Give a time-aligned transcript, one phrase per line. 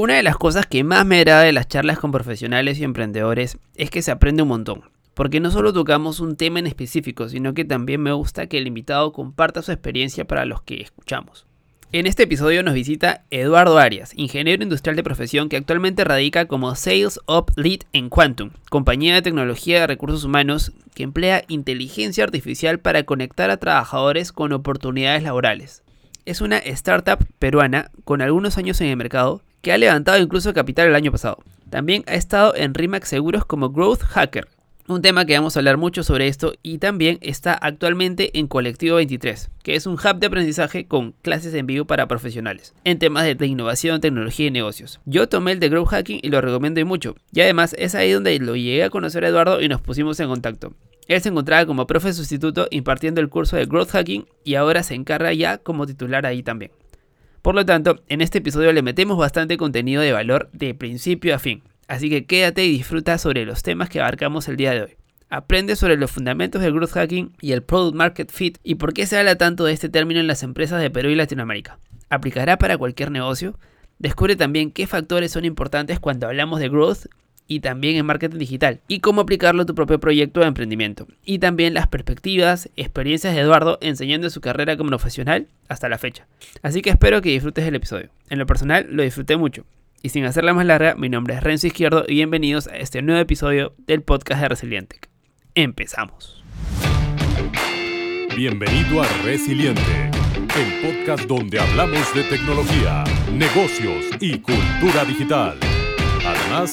[0.00, 3.58] Una de las cosas que más me agrada de las charlas con profesionales y emprendedores
[3.74, 4.82] es que se aprende un montón,
[5.14, 8.68] porque no solo tocamos un tema en específico, sino que también me gusta que el
[8.68, 11.46] invitado comparta su experiencia para los que escuchamos.
[11.90, 16.76] En este episodio nos visita Eduardo Arias, ingeniero industrial de profesión que actualmente radica como
[16.76, 22.78] Sales Up Lead en Quantum, compañía de tecnología de recursos humanos que emplea inteligencia artificial
[22.78, 25.82] para conectar a trabajadores con oportunidades laborales.
[26.24, 29.42] Es una startup peruana con algunos años en el mercado
[29.72, 31.38] ha levantado incluso capital el año pasado.
[31.70, 34.48] También ha estado en Rimax Seguros como Growth Hacker,
[34.88, 38.96] un tema que vamos a hablar mucho sobre esto y también está actualmente en Colectivo
[38.96, 43.24] 23, que es un hub de aprendizaje con clases en vivo para profesionales en temas
[43.24, 45.00] de, innovación, tecnología y negocios.
[45.04, 47.16] Yo tomé el de Growth Hacking y lo recomiendo mucho.
[47.32, 50.28] Y además es ahí donde lo llegué a conocer a Eduardo y nos pusimos en
[50.28, 50.72] contacto.
[51.06, 54.94] Él se encontraba como profe sustituto impartiendo el curso de Growth Hacking y ahora se
[54.94, 56.70] encarga ya como titular ahí también.
[57.48, 61.38] Por lo tanto, en este episodio le metemos bastante contenido de valor de principio a
[61.38, 61.62] fin.
[61.86, 64.96] Así que quédate y disfruta sobre los temas que abarcamos el día de hoy.
[65.30, 69.06] Aprende sobre los fundamentos del growth hacking y el product market fit y por qué
[69.06, 71.78] se habla tanto de este término en las empresas de Perú y Latinoamérica.
[72.10, 73.58] ¿Aplicará para cualquier negocio?
[73.98, 77.06] Descubre también qué factores son importantes cuando hablamos de growth
[77.48, 81.08] y también en marketing digital y cómo aplicarlo a tu propio proyecto de emprendimiento.
[81.24, 86.26] Y también las perspectivas, experiencias de Eduardo enseñando su carrera como profesional hasta la fecha.
[86.62, 88.10] Así que espero que disfrutes el episodio.
[88.28, 89.64] En lo personal lo disfruté mucho.
[90.02, 93.20] Y sin hacerla más larga, mi nombre es Renzo Izquierdo y bienvenidos a este nuevo
[93.20, 95.00] episodio del podcast de Resiliente.
[95.56, 96.44] Empezamos.
[98.36, 105.58] Bienvenido a Resiliente, el podcast donde hablamos de tecnología, negocios y cultura digital.
[106.24, 106.72] Además,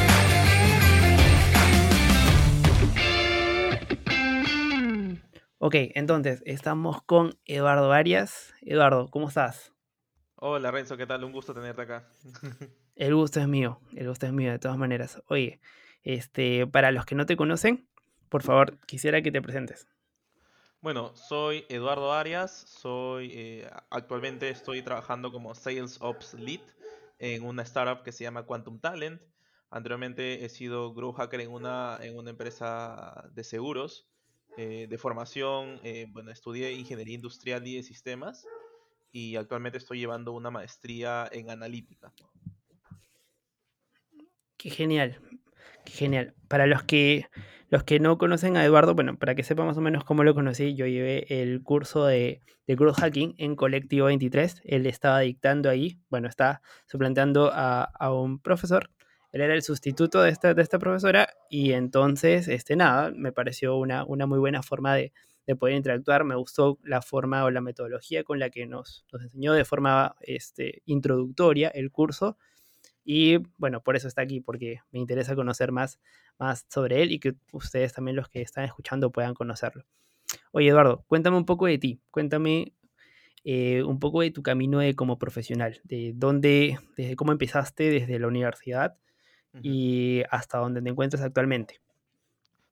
[5.63, 8.51] Ok, entonces estamos con Eduardo Arias.
[8.61, 9.71] Eduardo, ¿cómo estás?
[10.33, 11.23] Hola Renzo, ¿qué tal?
[11.23, 12.09] Un gusto tenerte acá.
[12.95, 15.21] el gusto es mío, el gusto es mío de todas maneras.
[15.27, 15.61] Oye,
[16.01, 17.87] este, para los que no te conocen,
[18.27, 19.87] por favor, quisiera que te presentes.
[20.81, 26.61] Bueno, soy Eduardo Arias, soy eh, actualmente estoy trabajando como Sales Ops Lead
[27.19, 29.21] en una startup que se llama Quantum Talent.
[29.69, 34.07] Anteriormente he sido Grow Hacker en una, en una empresa de seguros.
[34.57, 38.45] Eh, de formación, eh, bueno, estudié Ingeniería Industrial y de Sistemas
[39.11, 42.11] y actualmente estoy llevando una maestría en Analítica.
[44.57, 45.19] Qué genial,
[45.85, 46.35] qué genial.
[46.47, 47.27] Para los que
[47.71, 50.35] los que no conocen a Eduardo, bueno, para que sepan más o menos cómo lo
[50.35, 54.61] conocí, yo llevé el curso de, de Hacking en Colectivo 23.
[54.65, 58.89] Él estaba dictando ahí, bueno, está suplanteando a, a un profesor.
[59.31, 63.77] Él era el sustituto de esta, de esta profesora y entonces, este, nada, me pareció
[63.77, 65.13] una, una muy buena forma de,
[65.47, 66.23] de poder interactuar.
[66.23, 70.15] Me gustó la forma o la metodología con la que nos, nos enseñó de forma
[70.21, 72.37] este, introductoria el curso.
[73.03, 75.99] Y bueno, por eso está aquí, porque me interesa conocer más
[76.41, 79.85] más sobre él y que ustedes también los que están escuchando puedan conocerlo.
[80.51, 82.73] Oye, Eduardo, cuéntame un poco de ti, cuéntame
[83.43, 88.19] eh, un poco de tu camino de, como profesional, de dónde, desde cómo empezaste desde
[88.19, 88.97] la universidad
[89.61, 91.81] y hasta dónde te encuentras actualmente.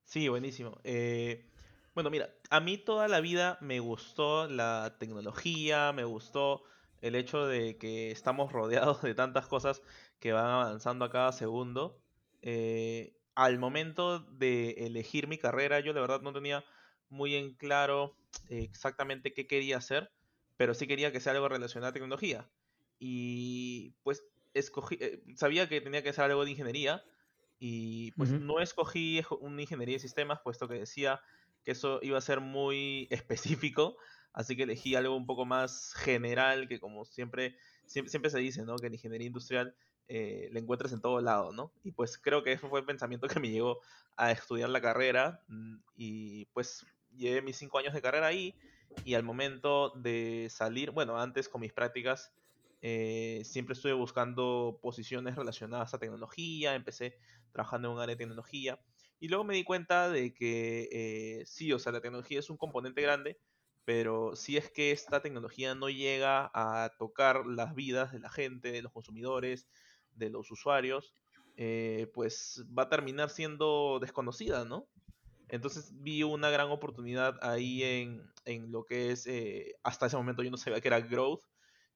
[0.04, 0.80] Sí, buenísimo.
[0.84, 1.52] Eh,
[1.94, 6.64] bueno, mira, a mí toda la vida me gustó la tecnología, me gustó
[7.02, 9.82] el hecho de que estamos rodeados de tantas cosas
[10.20, 12.02] que van avanzando a cada segundo.
[12.42, 16.66] Eh, al momento de elegir mi carrera, yo de verdad no tenía
[17.10, 20.12] muy en claro exactamente qué quería hacer,
[20.58, 22.52] pero sí quería que sea algo relacionado a tecnología.
[23.00, 24.24] Y pues
[24.54, 27.04] escogí, eh, sabía que tenía que ser algo de ingeniería
[27.60, 31.22] y pues no escogí una ingeniería de sistemas, puesto que decía
[31.64, 33.98] que eso iba a ser muy específico,
[34.34, 38.64] así que elegí algo un poco más general, que como siempre, siempre, siempre se dice,
[38.64, 38.78] ¿no?
[38.78, 39.76] Que en ingeniería industrial
[40.08, 41.72] eh, le encuentres en todo lado, ¿no?
[41.84, 43.80] Y pues creo que eso fue el pensamiento que me llevó
[44.18, 46.86] a estudiar la carrera mm, y pues
[47.16, 48.56] llevé mis cinco años de carrera ahí
[49.04, 52.34] y al momento de salir, bueno, antes con mis prácticas,
[52.82, 57.18] eh, siempre estuve buscando posiciones relacionadas a tecnología, empecé
[57.52, 58.80] trabajando en un área de tecnología
[59.20, 62.58] y luego me di cuenta de que eh, sí, o sea, la tecnología es un
[62.58, 63.38] componente grande,
[63.84, 68.72] pero si es que esta tecnología no llega a tocar las vidas de la gente,
[68.72, 69.68] de los consumidores,
[70.12, 71.14] de los usuarios,
[71.58, 74.88] eh, pues va a terminar siendo desconocida, ¿no?
[75.50, 79.28] Entonces vi una gran oportunidad ahí en, en lo que es,
[79.84, 81.42] hasta ese momento yo no sabía que era growth,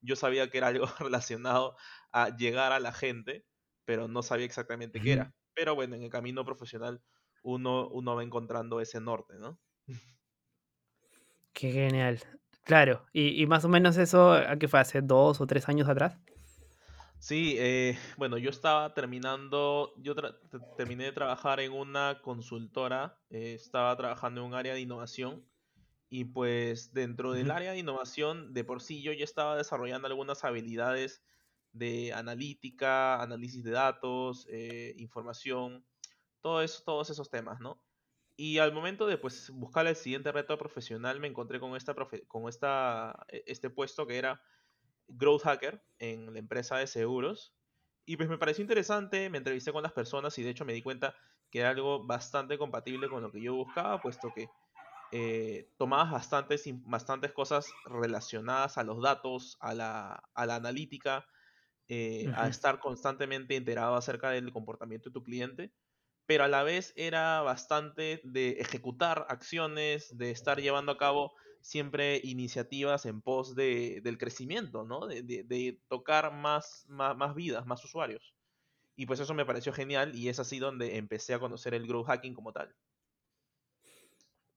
[0.04, 1.76] yo sabía que era algo relacionado
[2.12, 3.46] a llegar a la gente,
[3.84, 5.34] pero no sabía exactamente qué era.
[5.54, 7.02] Pero bueno, en el camino profesional
[7.42, 9.60] uno, uno va encontrando ese norte, ¿no?
[11.52, 12.20] Qué genial.
[12.64, 14.80] Claro, y, y más o menos eso, ¿a qué fue?
[14.80, 16.18] ¿Hace dos o tres años atrás?
[17.18, 20.38] Sí, eh, bueno, yo estaba terminando, yo tra-
[20.76, 25.46] terminé de trabajar en una consultora, eh, estaba trabajando en un área de innovación
[26.16, 30.44] y pues dentro del área de innovación de por sí yo ya estaba desarrollando algunas
[30.44, 31.24] habilidades
[31.72, 35.86] de analítica, análisis de datos, eh, información,
[36.40, 37.84] todo eso, todos esos temas, ¿no?
[38.36, 42.26] Y al momento de pues buscar el siguiente reto profesional me encontré con esta profe-
[42.28, 44.42] con esta, e- este puesto que era
[45.08, 47.56] growth hacker en la empresa de seguros.
[48.06, 50.82] Y pues me pareció interesante, me entrevisté con las personas y de hecho me di
[50.82, 51.16] cuenta
[51.50, 54.52] que era algo bastante compatible con lo que yo buscaba, puesto que
[55.14, 61.26] eh, tomabas bastantes, bastantes cosas relacionadas a los datos, a la, a la analítica,
[61.88, 65.74] eh, a estar constantemente enterado acerca del comportamiento de tu cliente,
[66.26, 72.20] pero a la vez era bastante de ejecutar acciones, de estar llevando a cabo siempre
[72.24, 75.06] iniciativas en pos de, del crecimiento, ¿no?
[75.06, 78.34] De, de- de tocar más, más, más vidas, más usuarios.
[78.96, 82.06] Y pues eso me pareció genial y es así donde empecé a conocer el growth
[82.08, 82.76] hacking como tal.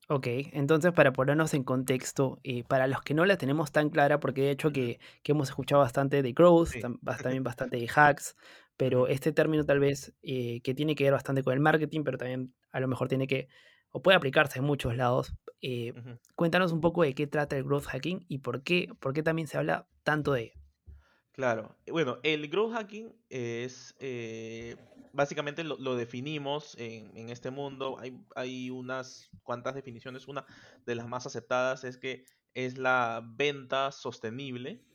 [0.10, 4.20] Ok, entonces para ponernos en contexto, eh, para los que no la tenemos tan clara,
[4.22, 6.80] porque de hecho que, que hemos escuchado bastante de growth, Sí.
[6.80, 8.36] tam- bas- también bastante de hacks,
[8.78, 12.18] pero este término tal vez eh, que tiene que ver bastante con el marketing, pero
[12.18, 13.50] también a lo mejor tiene que,
[13.92, 15.34] o puede aplicarse en muchos lados.
[15.62, 15.94] eh,
[16.36, 19.48] cuéntanos un poco de qué trata el growth hacking y por qué, por qué también
[19.48, 20.54] se habla tanto de ello.
[21.32, 21.76] Claro.
[21.92, 24.37] Bueno, el growth hacking es, eh,
[25.18, 27.98] básicamente lo, definimos en, este mundo.
[28.00, 30.28] Hay, hay unas cuantas definiciones.
[30.28, 30.46] Una
[30.86, 32.24] de las más aceptadas es que
[32.54, 34.86] es la venta sostenible,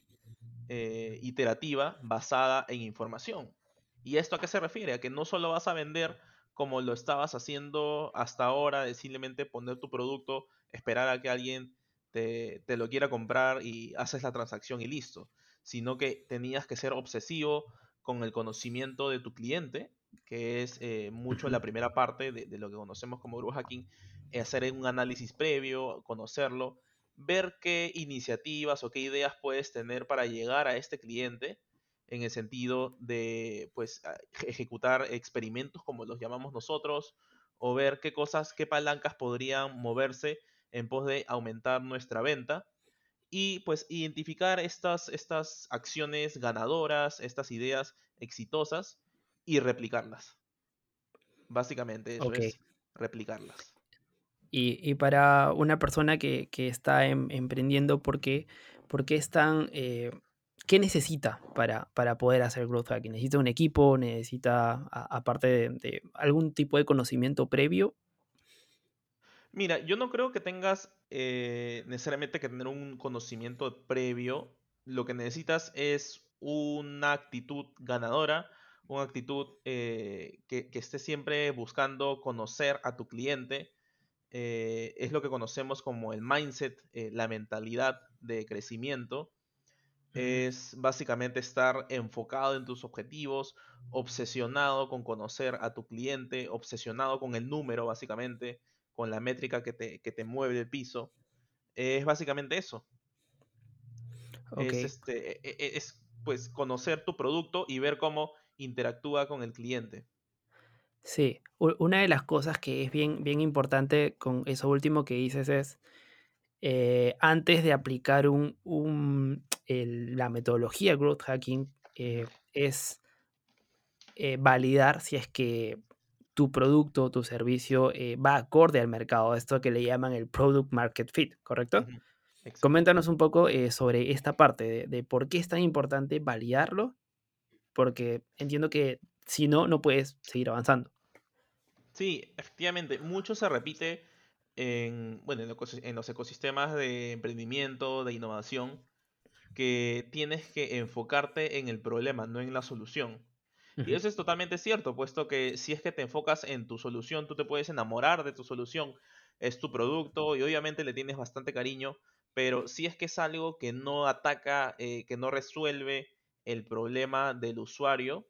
[0.68, 3.52] eh, iterativa, basada en información.
[4.04, 4.92] ¿Y esto a qué se refiere?
[4.92, 6.16] A que no solo vas a vender
[6.54, 11.74] como lo estabas haciendo hasta ahora, de simplemente poner tu producto, esperar a que alguien
[12.12, 15.28] te, te lo quiera comprar y haces la transacción y listo,
[15.64, 17.64] sino que tenías que ser obsesivo
[18.02, 19.90] con el conocimiento de tu cliente,
[20.24, 23.88] que es eh, mucho la primera parte de, de lo que conocemos como growth hacking,
[24.32, 26.80] eh, hacer un análisis previo, conocerlo,
[27.16, 31.58] ver qué iniciativas o qué ideas puedes tener para llegar a este cliente
[32.08, 34.02] en el sentido de pues
[34.46, 37.14] ejecutar experimentos como los llamamos nosotros
[37.58, 40.38] o ver qué cosas, qué palancas podrían moverse
[40.72, 42.66] en pos de aumentar nuestra venta
[43.30, 48.98] y pues identificar estas, estas acciones ganadoras, estas ideas exitosas
[49.44, 50.36] y replicarlas.
[51.48, 52.58] Básicamente eso es
[52.94, 53.74] replicarlas.
[54.50, 58.46] Y, y para una persona que, que está em- emprendiendo, ¿por qué,
[58.88, 60.10] por qué es tan, eh,
[60.66, 63.12] qué necesita para, para poder hacer growth hacking?
[63.12, 63.96] ¿Necesita un equipo?
[63.96, 67.94] ¿Necesita, aparte de, de algún tipo de conocimiento previo?
[69.52, 74.56] Mira, yo no creo que tengas eh, necesariamente que tener un conocimiento previo.
[74.84, 78.50] Lo que necesitas es una actitud ganadora,
[78.88, 83.72] una actitud eh, que, que esté siempre buscando conocer a tu cliente.
[84.30, 89.32] Eh, es lo que conocemos como el mindset, eh, la mentalidad de crecimiento.
[90.14, 93.54] Es básicamente estar enfocado en tus objetivos,
[93.90, 98.60] obsesionado con conocer a tu cliente, obsesionado con el número, básicamente,
[98.94, 101.12] con la métrica que te, que te mueve el piso.
[101.74, 102.86] Es básicamente eso.
[104.58, 109.52] Es, este, e- e- es pues conocer tu producto y ver cómo interactúa con el
[109.52, 110.08] cliente.
[111.02, 111.40] sí.
[111.58, 115.78] Una de las cosas que es bien, bien importante con eso último que dices es,
[116.62, 123.02] eh, antes de aplicar un, un- el- la metodología growth hacking, eh, es
[124.14, 125.78] eh, validar si es que
[126.34, 130.28] tu producto o tu servicio eh, va acorde al mercado, esto que le llaman el
[130.28, 131.86] product market fit, ¿correcto?
[132.44, 132.60] Exacto.
[132.60, 136.96] Coméntanos un poco eh, sobre esta parte de, de por qué es tan importante validarlo,
[137.72, 140.90] porque entiendo que si no, no puedes seguir avanzando.
[141.92, 144.04] Sí, efectivamente, mucho se repite
[144.56, 148.82] en, bueno, en, los ecosistemas de emprendimiento, de innovación,
[149.54, 153.24] que tienes que enfocarte en el problema, no en la solución.
[153.74, 157.26] Y eso es totalmente cierto, puesto que si es que te enfocas en tu solución,
[157.26, 158.94] tú te puedes enamorar de tu solución,
[159.38, 161.96] es tu producto y obviamente le tienes bastante cariño,
[162.34, 166.08] pero si es que es algo que no ataca, eh, que no resuelve
[166.44, 168.28] el problema del usuario,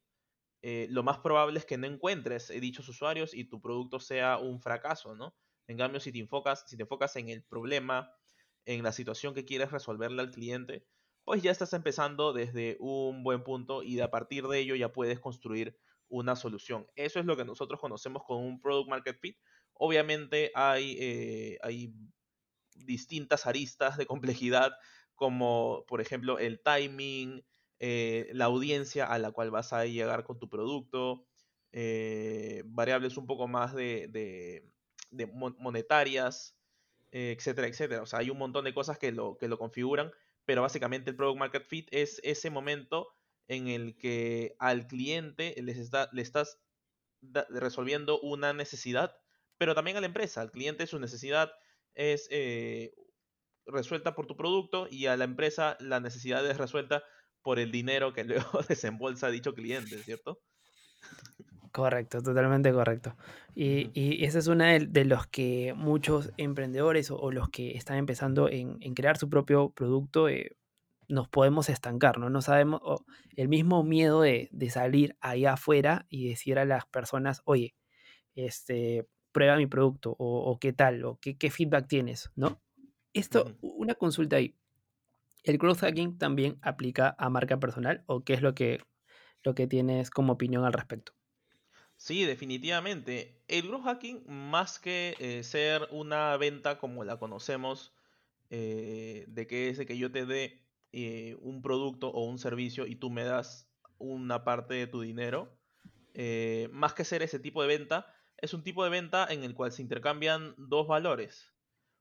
[0.63, 4.39] eh, lo más probable es que no encuentres eh, dichos usuarios y tu producto sea
[4.39, 5.37] un fracaso, ¿no?
[5.67, 8.15] En cambio, si te enfocas, si te enfocas en el problema,
[8.65, 10.87] en la situación que quieres resolverle al cliente,
[11.25, 15.21] pues ya estás empezando desde un buen punto y a partir de ello ya puedes
[15.21, 15.77] construir
[16.09, 16.87] una solución.
[16.95, 19.39] Eso es lo que nosotros conocemos con un product market fit.
[19.73, 21.93] Obviamente hay, eh, hay
[22.75, 24.73] distintas aristas de complejidad,
[25.15, 27.45] como por ejemplo el timing,
[27.85, 31.27] eh, la audiencia a la cual vas a llegar con tu producto,
[31.73, 34.71] eh, variables un poco más de,
[35.59, 36.57] monetarias,
[37.11, 38.03] etcétera, etcétera.
[38.03, 40.13] O sea, hay un montón de cosas que lo, que lo configuran,
[40.45, 43.09] pero básicamente el Product Market Fit es ese momento
[43.49, 46.61] en el que al cliente les está, le estás
[47.51, 49.17] resolviendo una necesidad,
[49.59, 50.41] pero también a la empresa.
[50.41, 51.53] Al cliente su necesidad
[51.95, 52.95] es eh,
[53.67, 57.03] resuelta por tu producto y a la empresa la necesidad es resuelta
[57.43, 60.41] por el dinero que luego desembolsa dicho cliente, ¿cierto?
[61.73, 63.17] Correcto, totalmente correcto.
[63.55, 68.51] Y, y ese es uno de, los que muchos emprendedores o, los que están empezando
[68.51, 70.55] en, crear su propio producto eh,
[71.09, 72.29] nos podemos estancar, ¿no?
[72.29, 72.83] No sabemos,
[73.37, 77.75] el mismo miedo de, salir allá afuera y decir a las personas, oye,
[78.35, 82.61] este, prueba mi producto o, qué tal, o qué, feedback tienes, ¿no?
[83.15, 84.55] Esto, una consulta ahí.
[85.45, 88.81] ¿El growth hacking también aplica a marca personal o qué es lo que,
[89.43, 91.13] lo que tienes como opinión al respecto?
[91.97, 93.45] Sí, definitivamente.
[93.49, 97.95] El growth hacking, más que eh, ser una venta como la conocemos,
[98.51, 100.61] eh, de que es de que yo te dé
[100.93, 105.59] eh, un producto o un servicio y tú me das una parte de tu dinero,
[106.73, 108.07] más que ser ese tipo de venta,
[108.37, 111.55] es un tipo de venta en el cual se intercambian dos valores.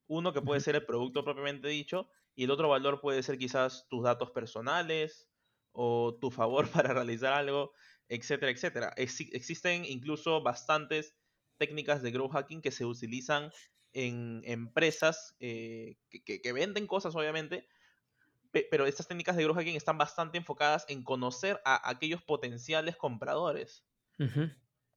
[0.07, 3.87] Uno que puede ser el producto propiamente dicho y el otro valor puede ser quizás
[3.89, 5.29] tus datos personales
[5.71, 7.73] o tu favor para realizar algo
[8.11, 8.93] etcétera, etcétera.
[8.97, 11.15] existen incluso bastantes
[11.57, 13.51] técnicas de growth hacking que se utilizan
[13.93, 15.95] en empresas eh,
[16.25, 17.69] que, venden cosas, obviamente,
[18.69, 23.85] pero estas técnicas de growth hacking están bastante enfocadas en conocer a aquellos potenciales compradores.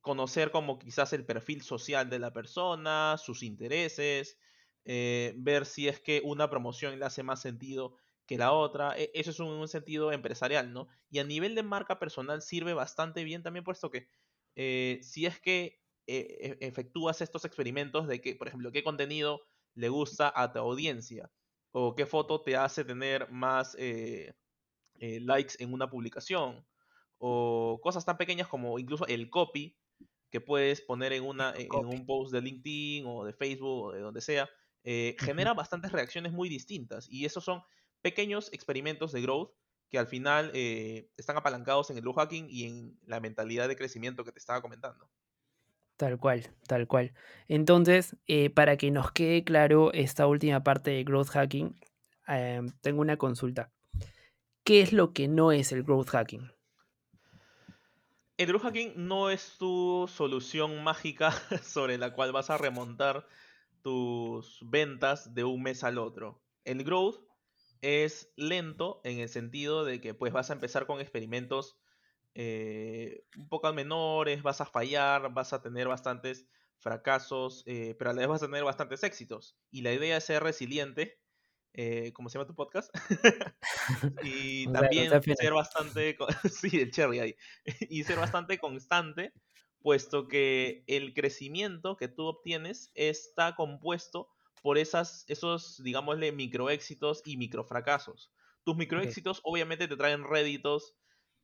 [0.01, 4.39] Conocer como quizás el perfil social de la persona, sus intereses,
[4.85, 8.99] eh, ver si es que una promoción le hace más sentido que la otra.
[8.99, 10.89] E, eso es un, sentido empresarial, ¿no?
[11.11, 14.09] Y a nivel de marca personal sirve bastante bien también, puesto que
[14.57, 19.43] eh, si es que eh, e, efectúas estos experimentos de que, por ejemplo, qué contenido
[19.75, 21.31] le gusta a tu audiencia
[21.73, 24.33] o qué foto te hace tener más eh,
[25.01, 26.65] likes en una publicación
[27.19, 29.77] o cosas tan pequeñas como incluso el copy
[30.31, 34.01] que puedes poner en, una, en un post de LinkedIn o de Facebook o de
[34.01, 34.49] donde sea,
[34.85, 37.63] genera bastantes reacciones muy distintas y esos son
[38.03, 39.53] pequeños experimentos de growth
[39.89, 43.77] que al final eh, están apalancados en el growth hacking y en la mentalidad de
[43.77, 45.09] crecimiento que te estaba comentando.
[45.97, 47.15] Tal cual, tal cual.
[47.49, 51.79] Entonces, eh, para que nos quede claro esta última parte de growth hacking,
[52.81, 53.71] tengo una consulta.
[54.65, 56.51] ¿Qué es lo que no es el growth hacking?
[58.37, 61.31] El growth hacking no es tu solución mágica
[61.63, 63.29] sobre la cual vas a remontar
[63.85, 66.43] tus ventas de un mes al otro.
[66.65, 67.21] El growth
[67.83, 71.79] es lento en el sentido de que pues vas a empezar con experimentos
[72.35, 76.47] eh, un poco menores, vas a fallar, vas a tener bastantes
[76.79, 79.59] fracasos, eh, pero a la vez vas a tener bastantes éxitos.
[79.71, 81.21] Y la idea es ser resiliente,
[81.75, 82.91] eh, como se llama tu podcast,
[84.25, 86.17] y también ser bastante,
[86.51, 87.37] sí, el cherry ahí,
[87.81, 89.35] y ser bastante constante,
[89.85, 94.31] puesto que el crecimiento que tú obtienes está compuesto
[94.63, 98.33] por esas, esos, digámosle, microéxitos y microfracasos.
[98.65, 100.97] Tus microéxitos obviamente te traen réditos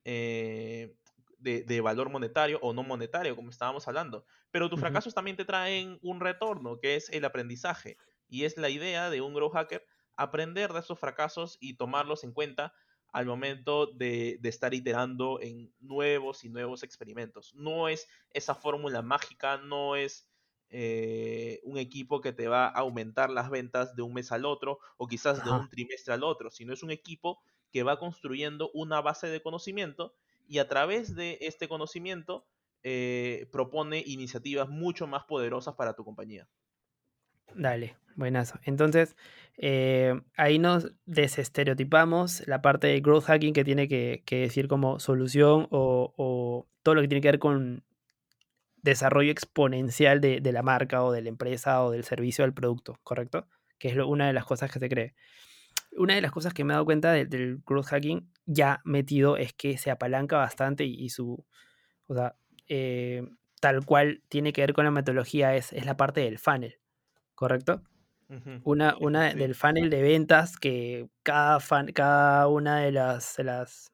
[0.07, 0.97] eh,
[1.37, 5.99] de, valor monetario o no monetario, como estábamos hablando, pero tus fracasos también te traen
[6.01, 7.99] un retorno, que es el aprendizaje.
[8.27, 12.33] Y es la idea de un grow hacker, aprender de esos fracasos y tomarlos en
[12.33, 12.73] cuenta
[13.13, 17.55] al momento de, de, estar iterando en nuevos y nuevos experimentos.
[17.55, 20.31] No es esa fórmula mágica, no es
[20.73, 24.79] eh, un equipo que te va a aumentar las ventas de un mes al otro
[24.99, 29.01] o quizás de un trimestre al otro, sino es un equipo que va construyendo una
[29.01, 30.15] base de conocimiento
[30.47, 32.47] y a través de este conocimiento
[32.85, 36.49] eh, propone iniciativas mucho más poderosas para tu compañía.
[37.55, 38.59] Dale, buenazo.
[38.65, 39.17] Entonces,
[39.57, 45.67] eh, ahí nos desestereotipamos la parte de growth hacking que tiene que, decir como solución
[45.71, 47.85] o, o, todo lo que tiene que ver con
[48.83, 53.47] desarrollo exponencial de, la marca o de la empresa o del servicio del producto, ¿correcto?
[53.79, 55.15] Que es una de las cosas que se cree.
[55.93, 59.53] Una de las cosas que me he dado cuenta del growth hacking ya metido es
[59.53, 61.45] que se apalanca bastante y, su,
[62.07, 62.37] o sea,
[62.69, 63.29] eh,
[63.61, 66.80] tal cual tiene que ver con la metodología es, es la parte del funnel.
[67.41, 67.83] ¿Correcto?
[68.63, 69.39] Una, una Sí.
[69.39, 73.93] del funnel de ventas que cada, fan, cada una de las, de las,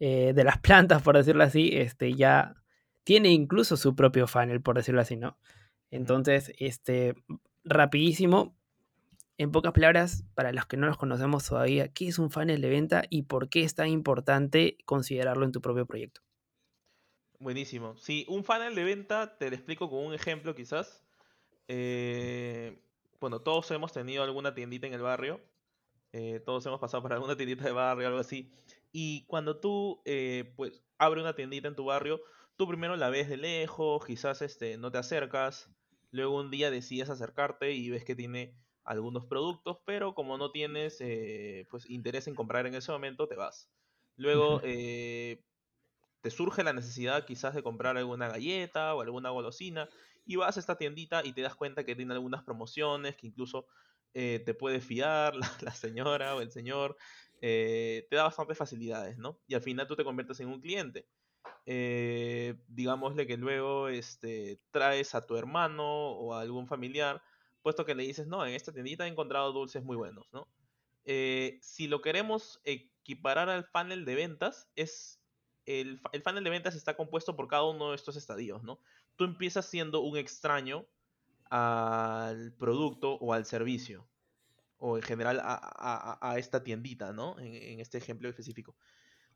[0.00, 2.54] eh, de las plantas, por decirlo así, este, ya
[3.04, 5.38] tiene incluso su propio funnel, por decirlo así, ¿no?
[5.90, 7.14] Entonces, este,
[7.64, 8.56] rapidísimo,
[9.38, 12.70] en pocas palabras, para los que no los conocemos todavía, ¿qué es un funnel de
[12.70, 16.22] venta y por qué es tan importante considerarlo en tu propio proyecto?
[17.38, 17.96] Buenísimo.
[17.98, 21.04] Sí, un funnel de venta, te lo explico con un ejemplo quizás.
[21.68, 22.82] Eh,
[23.20, 25.40] bueno, todos hemos tenido alguna tiendita en el barrio.
[26.12, 28.52] eh, todos hemos pasado por alguna tiendita de barrio, algo así.
[28.92, 32.22] Y cuando tú, eh, pues, abres una tiendita en tu barrio,
[32.56, 35.70] tú primero la ves de lejos, quizás este, no te acercas.
[36.10, 41.00] Luego un día decides acercarte y ves que tiene algunos productos, pero como no tienes
[41.00, 43.70] eh, pues, interés en comprar en ese momento, te vas.
[44.16, 45.44] Luego, eh,
[46.20, 49.88] te surge la necesidad quizás de comprar alguna galleta o alguna golosina
[50.24, 53.66] y vas a esta tiendita y te das cuenta que tiene algunas promociones que incluso
[54.14, 56.96] eh, te puede fiar la, señora o el señor,
[57.40, 59.38] eh, te da bastantes facilidades, ¿no?
[59.46, 61.06] Y al final tú te conviertes en un cliente.
[61.66, 67.22] Eh, digámosle que luego este, traes a tu hermano o a algún familiar,
[67.62, 70.48] puesto que le dices, no, en esta tiendita he encontrado dulces muy buenos, ¿no?
[71.04, 75.20] eh, si lo queremos equiparar al funnel de ventas, es
[75.66, 78.80] el, el funnel de ventas está compuesto por cada uno de estos estadios, ¿no?
[79.16, 80.86] Tú empiezas siendo un extraño
[81.50, 84.08] al producto o al servicio,
[84.78, 87.38] o en general a, a- a- esta tiendita, ¿no?
[87.38, 88.76] En, en este ejemplo específico.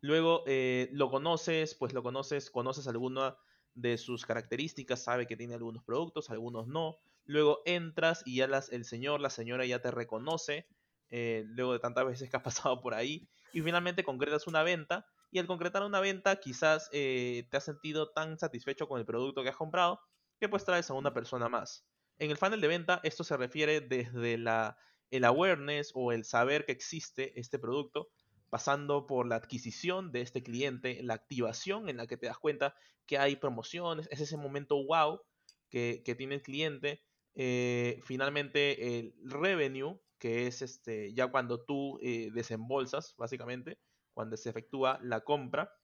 [0.00, 3.36] Luego eh, lo conoces, pues lo conoces, conoces alguna
[3.74, 6.96] de sus características, sabe que tiene algunos productos, algunos no.
[7.24, 10.68] Luego entras y ya las, el señor, la señora ya te reconoce,
[11.10, 13.28] eh, luego de tantas veces que has pasado por ahí.
[13.52, 15.06] Y finalmente concretas una venta.
[15.36, 19.42] Y al concretar una venta, quizás eh, te has sentido tan satisfecho con el producto
[19.42, 20.00] que has comprado
[20.40, 21.84] que pues traes a una persona más.
[22.16, 24.78] En el funnel de venta, esto se refiere desde la,
[25.10, 28.08] el awareness o el saber que existe este producto
[28.48, 32.74] pasando por la adquisición de este cliente, la activación en la que te das cuenta
[33.04, 35.20] que hay promociones, es ese momento wow
[35.68, 37.02] que, que tiene el cliente.
[37.34, 43.78] Eh, finalmente el revenue, que es este, ya cuando tú eh, desembolsas, básicamente,
[44.16, 45.74] cuando se efectúa la compra,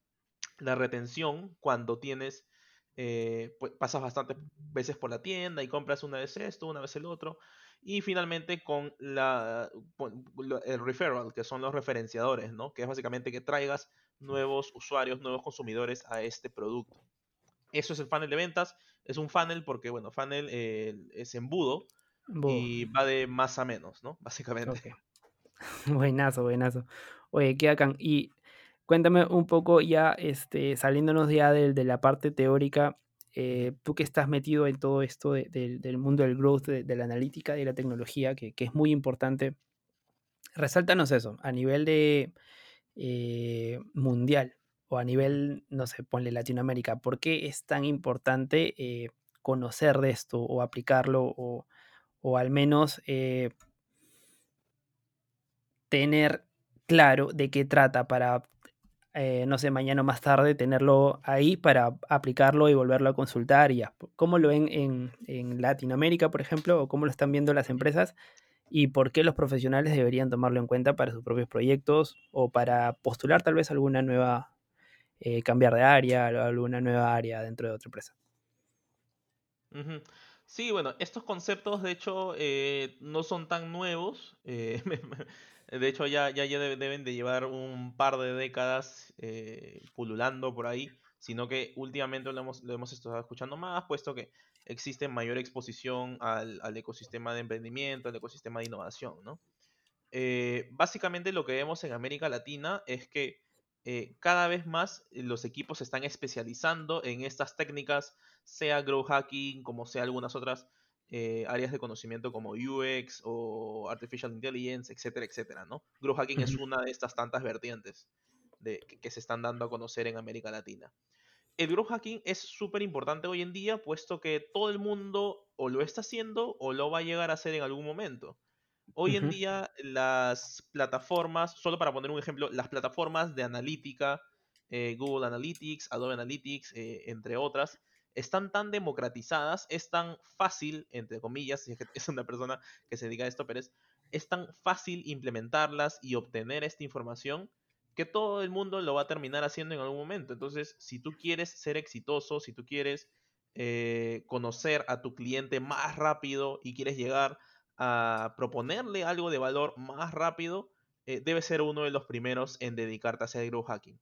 [0.59, 2.47] la retención, cuando tienes,
[2.97, 6.97] eh, pues, pasas bastantes veces por la tienda y compras una vez esto, una vez
[6.97, 7.39] el otro,
[7.83, 9.71] y finalmente con la,
[10.65, 12.73] el referral, que son los referenciadores, ¿no?
[12.73, 16.97] Que es básicamente que traigas nuevos usuarios, nuevos consumidores a este producto.
[17.71, 18.77] Eso es el funnel de ventas.
[19.05, 21.87] Es un funnel porque, bueno, funnel eh, es embudo
[22.49, 24.17] y va de más a menos, ¿no?
[24.21, 24.95] Básicamente.
[25.87, 26.87] Buenazo, buenazo.
[27.31, 27.97] Oye, qué bacán.
[27.99, 28.31] Y
[28.87, 32.99] cuéntame un poco ya, este, saliéndonos ya del- de, la parte teórica,
[33.35, 36.85] eh, tú que estás metido en todo esto de- del del mundo del growth, de,
[36.85, 39.57] de la analítica y la tecnología, que, que es muy importante,
[40.55, 42.33] resáltanos eso, a nivel de
[42.97, 44.57] eh, mundial
[44.89, 49.11] o a nivel, no sé, ponle Latinoamérica, ¿por qué es tan importante eh,
[49.43, 51.67] conocer de esto o aplicarlo o,
[52.23, 53.03] o al menos
[55.93, 56.47] tener
[56.87, 58.45] claro de qué trata para,
[59.15, 63.73] eh, no sé, mañana o más tarde tenerlo ahí para aplicarlo y volverlo a consultar
[63.73, 63.95] y ya.
[64.17, 68.15] ¿Cómo lo ven en, en Latinoamérica, por ejemplo, o cómo lo están viendo las empresas?
[68.71, 72.95] ¿Y por qué los profesionales deberían tomarlo en cuenta para sus propios proyectos o para
[72.95, 74.55] postular tal vez alguna nueva,
[75.21, 78.15] eh, cambiar de área, alguna nueva área dentro de otra empresa?
[80.45, 84.37] Sí, bueno, estos conceptos de hecho eh, no son tan nuevos.
[85.79, 90.55] de hecho ya, ya, ya debe- deben de llevar un par de décadas eh, pululando
[90.55, 94.33] por ahí, sino que últimamente lo hemos, lo hemos estado escuchando más, puesto que
[94.65, 99.41] existe mayor exposición al, al ecosistema de emprendimiento, al ecosistema de innovación, ¿no?
[100.11, 103.43] eh, básicamente lo que vemos en América Latina es que
[103.85, 109.63] eh, cada vez más los equipos se están especializando en estas técnicas, sea grow hacking,
[109.63, 110.67] como sea algunas otras
[111.13, 115.85] eh, áreas de conocimiento como UX o Artificial Intelligence, etcétera, etcétera, ¿no?
[116.01, 118.09] Grow hacking es una de estas tantas vertientes
[118.59, 120.93] de, que, que se están dando a conocer en América Latina.
[121.59, 125.69] El growth hacking es súper importante hoy en día, puesto que todo el mundo o
[125.69, 128.39] lo está haciendo o lo va a llegar a hacer en algún momento.
[128.95, 134.21] Hoy en día las plataformas, solo para poner un ejemplo, las plataformas de analítica,
[134.71, 137.79] eh, Google Analytics, Adobe Analytics, eh, entre otras,
[138.15, 142.97] están tan democratizadas, es tan fácil, entre comillas, si es que es una persona que
[142.97, 147.51] se dedica a esto, pero es, tan fácil implementarlas y obtener esta información
[147.95, 150.33] que todo el mundo lo va a terminar haciendo en algún momento.
[150.33, 153.09] Entonces, si tú quieres ser exitoso, si tú quieres
[153.55, 157.39] eh, conocer a tu cliente más rápido y quieres llegar
[157.77, 160.71] a proponerle algo de valor más rápido,
[161.07, 163.99] eh, debes ser uno de los primeros en dedicarte a hacer growth hacking.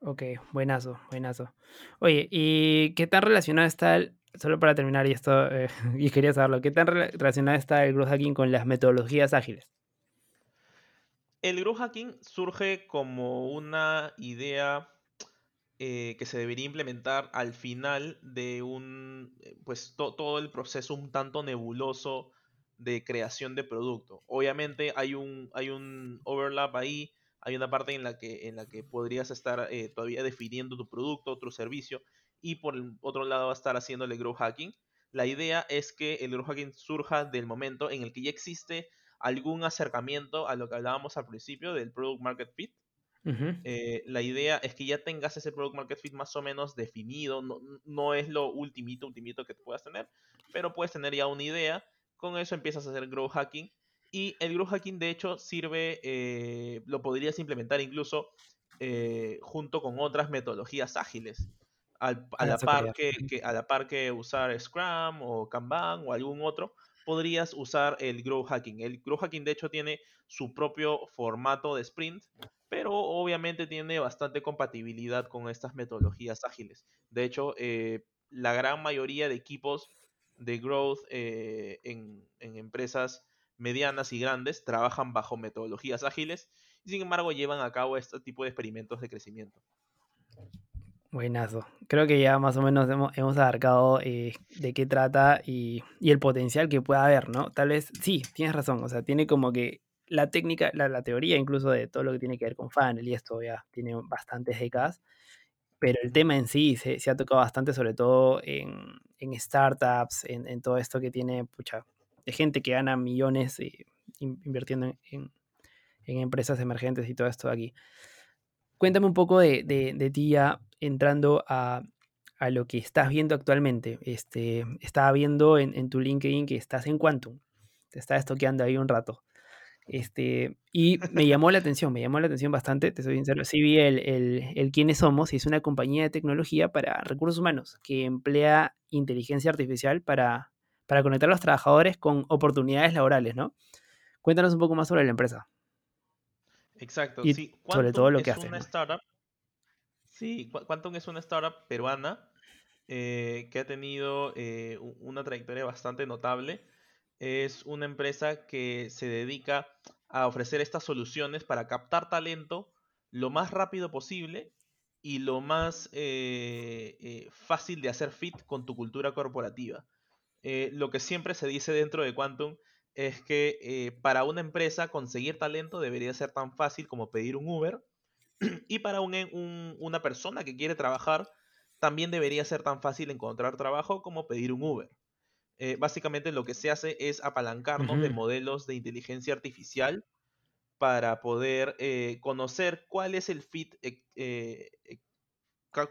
[0.00, 1.52] Ok, buenazo, buenazo.
[1.98, 6.32] Oye, ¿y qué tan relacionado está el, solo para terminar y esto, eh, y quería
[6.32, 9.68] saberlo, ¿qué tan relacionado está el growth hacking con las metodologías ágiles?
[11.42, 14.88] El growth hacking surge como una idea
[15.80, 21.12] eh, que se debería implementar al final de un, eh, pues todo el proceso un
[21.12, 22.32] tanto nebuloso
[22.78, 24.24] de creación de producto.
[24.26, 27.12] Obviamente hay un, hay un overlap ahí,
[27.48, 30.86] hay una parte en la que, en la que podrías estar eh, todavía definiendo tu
[30.86, 32.02] producto, otro servicio,
[32.42, 34.74] y por el otro lado va a estar haciéndole growth hacking.
[35.12, 38.90] La idea es que el growth hacking surja del momento en el que ya existe
[39.18, 42.74] algún acercamiento a lo que hablábamos al principio del product market fit,
[43.64, 47.42] eh, la idea es que ya tengas ese product market fit más o menos definido,
[47.84, 50.08] no, es lo ultimito, ultimito que puedas tener,
[50.52, 51.84] pero puedes tener ya una idea,
[52.16, 53.70] con eso empiezas a hacer growth hacking
[54.10, 58.30] y el growth hacking de hecho sirve, eh, lo podrías implementar incluso
[58.80, 61.50] eh, junto con otras metodologías ágiles.
[62.00, 62.12] a,
[62.46, 67.54] la par que, a la par que usar Scrum o Kanban o algún otro, podrías
[67.54, 68.80] usar el growth hacking.
[68.80, 72.22] El growth hacking de hecho tiene su propio formato de sprint,
[72.68, 76.86] pero obviamente tiene bastante compatibilidad con estas metodologías ágiles.
[77.10, 79.88] De hecho, eh, la gran mayoría de equipos
[80.36, 83.26] de growth eh, en, empresas
[83.58, 86.48] medianas y grandes trabajan bajo metodologías ágiles
[86.84, 89.60] y sin embargo llevan a cabo este tipo de experimentos de crecimiento.
[91.10, 91.66] Buenazo.
[91.86, 96.68] Creo que ya más o menos hemos, abarcado eh, de qué trata y, el potencial
[96.68, 97.50] que pueda haber, ¿no?
[97.50, 101.70] Tal vez, sí, tienes razón, o sea, tiene como que la técnica, la, teoría incluso
[101.70, 105.02] de todo lo que tiene que ver con funnel y esto ya tiene bastantes décadas,
[105.78, 109.00] pero el tema en sí se, ha tocado bastante, sobre todo en,
[109.40, 111.86] startups, en, todo esto que tiene, pucha,
[112.28, 113.86] de gente que gana millones eh,
[114.20, 115.32] invirtiendo en,
[116.04, 117.74] empresas emergentes y todo esto de aquí.
[118.76, 121.82] Cuéntame un poco de, de ti ya entrando a,
[122.50, 123.98] lo que estás viendo actualmente.
[124.02, 127.40] Este, estaba viendo en, tu LinkedIn que estás en Quantum.
[127.90, 129.24] Te estaba estoqueando ahí un rato.
[129.86, 133.42] Este, y me llamó la atención, me llamó la atención bastante, te soy sincero.
[133.46, 133.98] Sí vi el,
[134.54, 140.02] el, Quiénes Somos es una compañía de tecnología para recursos humanos que emplea inteligencia artificial
[140.02, 140.52] para,
[140.88, 143.54] para conectar a los trabajadores con oportunidades laborales, ¿no?
[144.22, 145.48] Cuéntanos un poco más sobre la empresa.
[146.74, 147.54] Exacto, sí.
[147.68, 148.48] sobre todo lo que hace.
[148.48, 149.00] una startup
[150.18, 152.28] Sí, Quantum es una startup peruana
[152.88, 156.64] eh, que ha tenido eh, una trayectoria bastante notable.
[157.20, 159.68] Es una empresa que se dedica
[160.08, 162.72] a ofrecer estas soluciones para captar talento
[163.12, 164.52] lo más rápido posible
[165.02, 169.84] y lo más eh, fácil de hacer fit con tu cultura corporativa.
[170.42, 172.56] Lo que siempre se dice dentro de Quantum
[172.94, 177.84] es que para una empresa conseguir talento debería ser tan fácil como pedir un Uber.
[178.68, 181.30] Y para una persona que quiere trabajar,
[181.78, 184.90] también debería ser tan fácil encontrar trabajo como pedir un Uber.
[185.58, 190.06] Eh, básicamente lo que se hace es apalancarnos de modelos de inteligencia artificial
[190.78, 194.70] para poder eh, conocer cuál es el fit eh,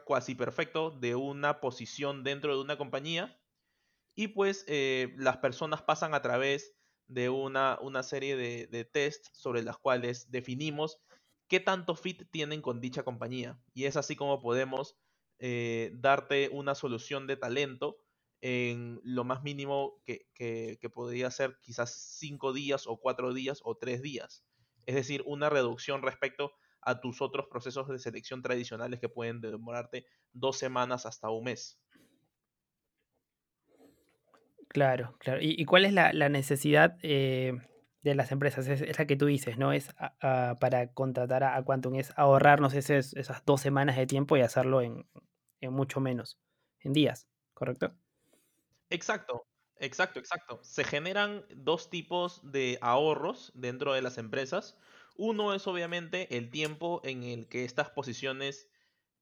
[0.07, 3.37] casi perfecto de una posición dentro de una compañía
[4.17, 4.65] y pues
[5.15, 6.73] las personas pasan a través
[7.07, 10.99] de una, una serie de, de tests sobre las cuales definimos
[11.47, 13.59] qué tanto fit tienen con dicha compañía.
[13.73, 14.97] Y es así como podemos
[15.39, 17.99] eh, darte una solución de talento
[18.41, 24.01] en lo más mínimo que, podría ser quizás cinco días o cuatro días o tres
[24.01, 24.43] días.
[24.85, 30.05] Es decir, una reducción respecto a tus otros procesos de selección tradicionales que pueden demorarte
[30.33, 31.79] dos semanas hasta un mes.
[34.77, 35.39] Claro, claro.
[35.41, 37.59] ¿Y, cuál es la, necesidad eh,
[38.03, 39.73] de las empresas, es, la que tú dices, ¿no?
[39.73, 45.07] Es para contratar a, Quantum, es ahorrarnos esas dos semanas de tiempo y hacerlo en,
[45.61, 46.39] mucho menos,
[46.81, 47.91] en días, ¿correcto?
[48.91, 49.47] Exacto,
[49.79, 50.59] exacto, exacto.
[50.61, 54.77] Se generan dos tipos de ahorros dentro de las empresas.
[55.15, 58.69] Uno es obviamente el tiempo en el que estas posiciones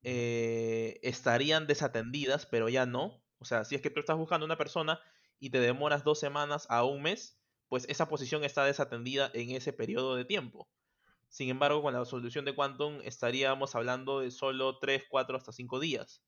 [0.04, 3.24] eh, estarían desatendidas, pero ya no.
[3.38, 5.00] O sea, si es que tú estás buscando una persona
[5.40, 9.74] y te demoras dos semanas a un mes, pues esa posición está desatendida en ese
[9.74, 10.70] periodo de tiempo.
[11.30, 15.80] Sin embargo, con la solución de Quantum estaríamos hablando de solo 3, 4 hasta 5
[15.80, 16.24] días.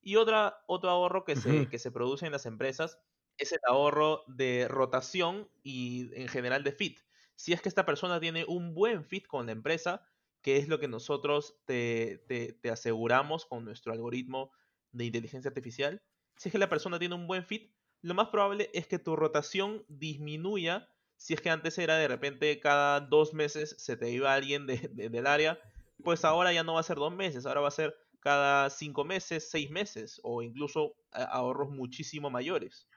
[0.00, 2.98] Y otra, otro ahorro que, se, que se produce en las empresas
[3.38, 7.00] es el ahorro de rotación y en general de fit.
[7.34, 10.06] Si es que esta persona tiene un buen fit con la empresa,
[10.42, 12.18] que es lo que nosotros te,
[12.60, 14.52] te aseguramos con nuestro algoritmo
[14.92, 16.02] de inteligencia artificial,
[16.36, 17.72] si es que la persona tiene un buen fit,
[18.02, 20.88] lo más probable es que tu rotación disminuya.
[21.16, 25.26] Si es que antes era de repente cada dos meses se te iba alguien del
[25.26, 25.58] área,
[26.02, 29.04] pues ahora ya no va a ser dos meses, ahora va a ser cada cinco
[29.04, 32.88] meses, seis meses o incluso ahorros muchísimo mayores.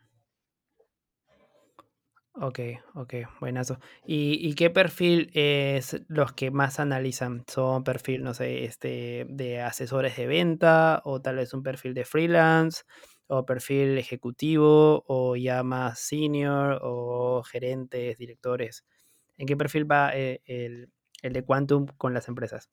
[2.37, 2.59] Ok,
[2.95, 3.79] ok, buenazo.
[4.05, 7.45] ¿Y, ¿Y, qué perfil es los que más analizan?
[7.47, 12.03] ¿Son perfil, no sé, este, de asesores de venta o tal vez un perfil de
[12.03, 12.83] freelance
[13.27, 18.85] o perfil ejecutivo o ya más senior o gerentes, directores?
[19.37, 22.71] ¿En qué perfil va eh, el, el de Quantum con las empresas?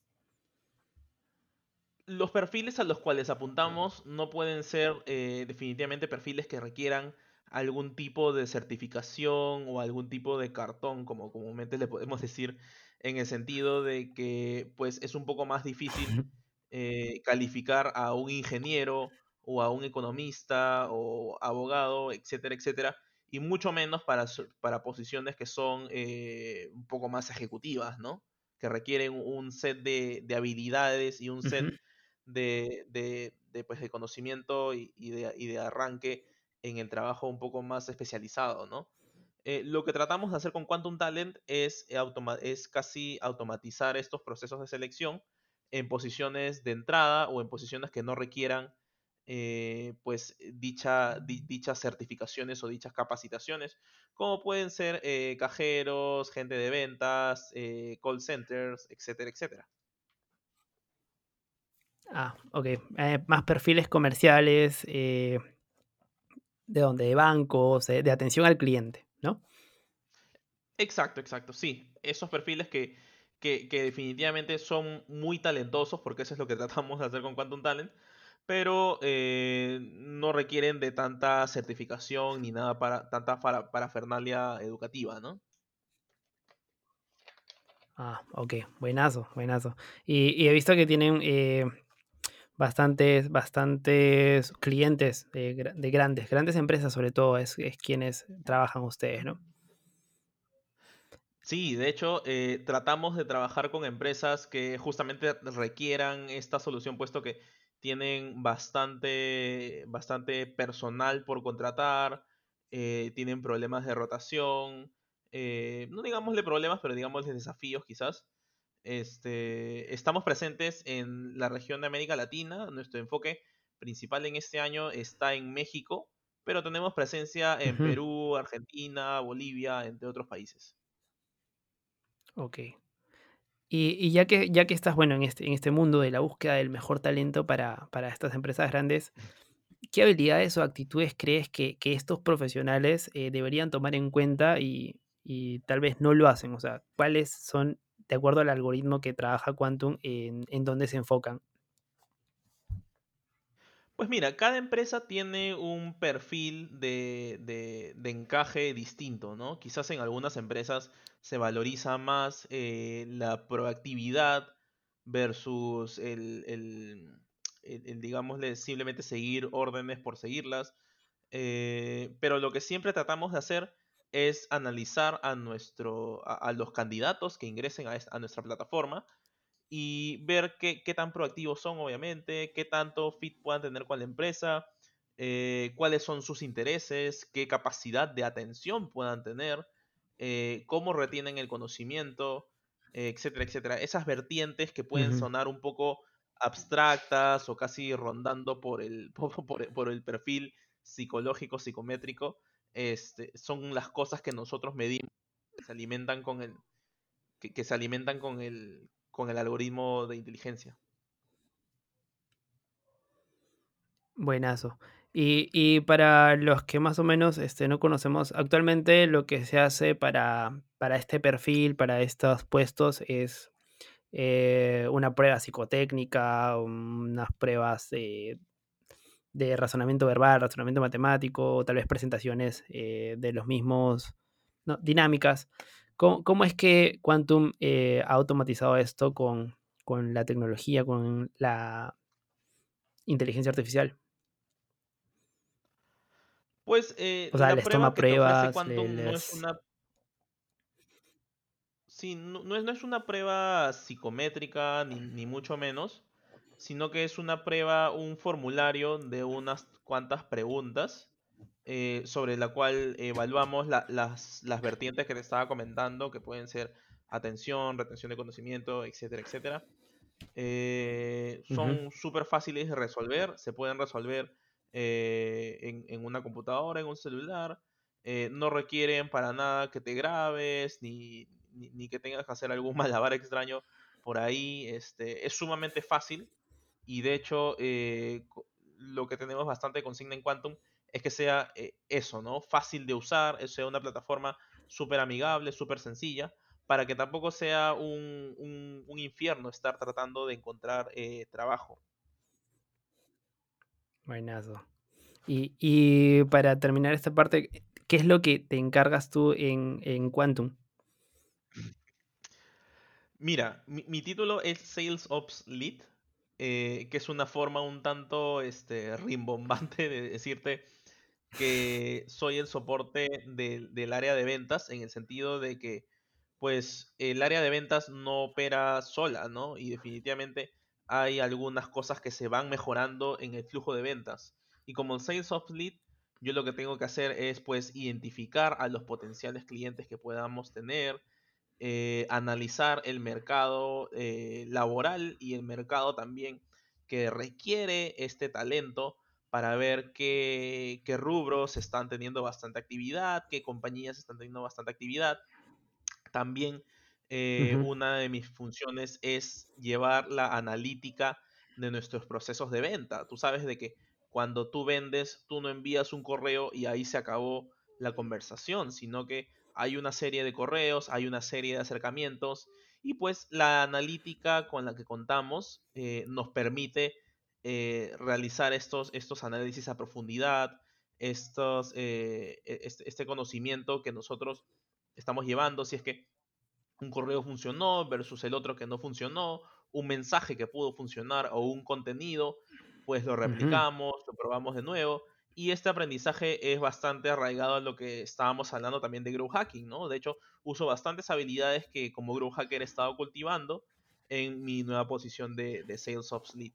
[2.07, 7.15] Los perfiles a los cuales apuntamos no pueden ser eh, definitivamente perfiles que requieran
[7.47, 12.59] algún tipo de certificación o algún tipo de cartón, como comúnmente le podemos decir,
[13.01, 16.09] en el sentido de que pues es un poco más difícil
[16.71, 19.11] eh, calificar a un ingeniero
[19.45, 22.97] o a un economista o abogado, etcétera, etcétera,
[23.31, 24.27] y mucho menos para,
[24.61, 28.23] para posiciones que son eh, un poco más ejecutivas, ¿no?
[28.59, 31.81] Que requieren un set de, habilidades y un set
[32.27, 36.27] de, de, pues, de conocimiento y, de, y de arranque
[36.63, 38.89] en el trabajo un poco más especializado, ¿no?
[39.45, 41.85] Eh, lo que tratamos de hacer con Quantum Talent es,
[42.43, 45.21] es casi automatizar estos procesos de selección
[45.73, 48.73] en posiciones de entrada o en posiciones que no requieran
[49.27, 53.79] eh, pues dicha, dichas certificaciones o dichas capacitaciones,
[54.15, 57.53] como pueden ser eh, cajeros, gente de ventas,
[58.03, 59.69] call centers, etcétera, etcétera.
[62.15, 62.67] Ah, ok.
[63.27, 64.85] más perfiles comerciales,
[66.73, 69.43] de donde de bancos, de, atención al cliente, ¿no?
[70.79, 71.93] Exacto, exacto, sí.
[72.03, 72.97] Esos perfiles que,
[73.39, 77.63] que, definitivamente son muy talentosos, porque eso es lo que tratamos de hacer con Quantum
[77.63, 77.93] Talent,
[78.47, 85.41] pero eh, no requieren de tanta certificación ni nada para tanta para, parafernalia educativa, ¿no?
[87.97, 89.77] Ah, ok, buenazo, buenazo.
[90.07, 91.67] Y, he visto que tienen eh,
[92.57, 95.55] bastantes, bastantes clientes de,
[95.91, 99.41] grandes, grandes empresas sobre todo, es, quienes trabajan ustedes, ¿no?
[101.41, 107.21] Sí, de hecho, eh, tratamos de trabajar con empresas que justamente requieran esta solución, puesto
[107.21, 107.41] que
[107.83, 112.25] tienen bastante, bastante personal por contratar,
[112.71, 114.95] eh, tienen problemas de rotación,
[115.33, 118.25] eh, no digamosle problemas, pero digamos desafíos quizás.
[118.85, 122.67] Este, estamos presentes en la región de América Latina.
[122.67, 123.43] Nuestro enfoque
[123.81, 126.09] principal en este año está en México,
[126.45, 130.77] pero tenemos presencia en Perú, Argentina, Bolivia, entre otros países.
[132.37, 132.82] Ok.
[133.75, 136.57] Y, ya, que, ya que estás bueno en este, en este mundo de la búsqueda
[136.57, 139.15] del mejor talento para, estas empresas grandes,
[139.91, 145.61] ¿qué habilidades o actitudes crees que, estos profesionales eh, deberían tomar en cuenta y, y,
[145.61, 146.53] tal vez no lo hacen?
[146.53, 147.79] O sea, ¿cuáles son
[148.11, 151.41] de acuerdo al algoritmo que trabaja Quantum, en, en dónde se enfocan?
[154.03, 159.61] Pues mira, cada empresa tiene un perfil de, encaje distinto, ¿no?
[159.61, 164.57] Quizás en algunas empresas se valoriza más eh, la proactividad
[165.05, 166.45] versus el,
[167.63, 170.75] el, digámosle, simplemente seguir órdenes por seguirlas.
[171.31, 173.73] Eh, pero lo que siempre tratamos de hacer
[174.11, 179.07] es analizar a, nuestro, a, los candidatos que ingresen a, nuestra plataforma
[179.75, 184.67] y ver qué, tan proactivos son, obviamente, qué tanto fit puedan tener con la empresa,
[185.17, 189.67] eh, cuáles son sus intereses, qué capacidad de atención puedan tener,
[190.19, 192.51] eh, cómo retienen el conocimiento,
[192.93, 193.81] etcétera, etcétera.
[193.81, 196.01] Esas vertientes que pueden sonar un poco
[196.39, 199.15] abstractas o casi rondando por el,
[199.75, 202.39] por el perfil psicológico, psicométrico,
[202.75, 205.09] este, son las cosas que nosotros medimos,
[205.57, 206.55] que se alimentan con el,
[207.41, 210.77] que, se alimentan con el, con el algoritmo de inteligencia.
[214.17, 214.79] Buenazo.
[215.15, 219.95] Y, para los que más o menos este, no conocemos, actualmente lo que se hace
[219.95, 223.53] para, para este perfil, para estos puestos, es
[224.13, 228.39] eh, una prueba psicotécnica, unas pruebas de,
[229.57, 234.15] razonamiento verbal, razonamiento matemático, tal vez presentaciones eh, de los mismos,
[234.65, 235.49] no, dinámicas.
[235.97, 241.97] ¿Cómo, es que Quantum eh, ha automatizado esto con, la tecnología, con la
[243.05, 243.99] inteligencia artificial?
[246.65, 248.55] Pues eh, o sea, les toma pruebas.
[248.67, 249.61] No es una...
[251.87, 256.03] Sí, no, es, no, es, una prueba psicométrica, ni, ni mucho menos
[256.63, 261.12] sino que es una prueba, un formulario de unas cuantas preguntas
[261.65, 266.75] eh, sobre la cual evaluamos las, las vertientes que te estaba comentando, que pueden ser
[267.09, 269.65] atención, retención de conocimiento, etcétera, etcétera.
[270.35, 274.35] Eh, son súper fáciles de resolver, se pueden resolver
[274.73, 277.61] eh, en, una computadora, en un celular.
[278.33, 283.13] No requieren para nada que te grabes ni, ni, que tengas que hacer algún malabar
[283.13, 283.63] extraño
[284.03, 284.67] por ahí.
[284.67, 286.29] Este, es sumamente fácil
[286.87, 287.57] y de hecho
[288.79, 290.57] lo que tenemos bastante consigna en Quantum
[290.93, 291.53] es que sea
[291.89, 292.41] eso, ¿no?
[292.41, 296.33] Fácil de usar, sea una plataforma súper amigable, súper sencilla
[296.67, 301.79] para que tampoco sea un, infierno estar tratando de encontrar eh, trabajo.
[304.05, 304.65] Buenazo.
[305.27, 307.51] Y, para terminar esta parte,
[307.87, 310.57] ¿qué es lo que te encargas tú en, Quantum?
[313.19, 315.83] Mira, mi, título es Sales Ops Lead,
[316.39, 320.65] eh, que es una forma un tanto este, rimbombante de decirte
[321.37, 325.85] que soy el soporte del área de ventas, en el sentido de que
[326.39, 329.57] pues el área de ventas no opera sola, ¿no?
[329.57, 330.53] Y definitivamente
[330.87, 334.35] hay algunas cosas que se van mejorando en el flujo de ventas.
[334.67, 335.75] Y como Sales of Lead,
[336.21, 340.53] yo lo que tengo que hacer es pues identificar a los potenciales clientes que podamos
[340.53, 341.01] tener,
[341.61, 346.43] eh, analizar el mercado eh, laboral y el mercado también
[346.87, 348.97] que requiere este talento
[349.33, 355.19] para ver qué, qué rubros están teniendo bastante actividad, qué compañías están teniendo bastante actividad
[356.13, 356.63] también
[357.11, 361.19] eh, una de mis funciones es llevar la analítica
[361.57, 363.07] de nuestros procesos de venta.
[363.07, 363.75] Tú sabes de que
[364.11, 369.07] cuando tú vendes, tú no envías un correo y ahí se acabó la conversación, sino
[369.07, 372.49] que hay una serie de correos, hay una serie de acercamientos
[372.83, 376.95] y pues la analítica con la que contamos eh, nos permite
[377.45, 380.61] eh, realizar estos, estos análisis a profundidad,
[380.99, 384.45] estos, e-, este, este conocimiento que nosotros
[384.97, 386.07] estamos llevando, si es que
[386.81, 391.41] un correo funcionó versus el otro que no funcionó, un mensaje que pudo funcionar o
[391.41, 392.39] un contenido,
[392.85, 395.05] pues lo replicamos, lo probamos de nuevo.
[395.35, 399.67] Y este aprendizaje es bastante arraigado a lo que estábamos hablando también de Grow Hacking,
[399.67, 399.89] ¿no?
[399.89, 403.65] De hecho, uso bastantes habilidades que como Grow Hacker he estado cultivando
[404.11, 406.53] en mi nueva posición de, de Sales Ops Lead.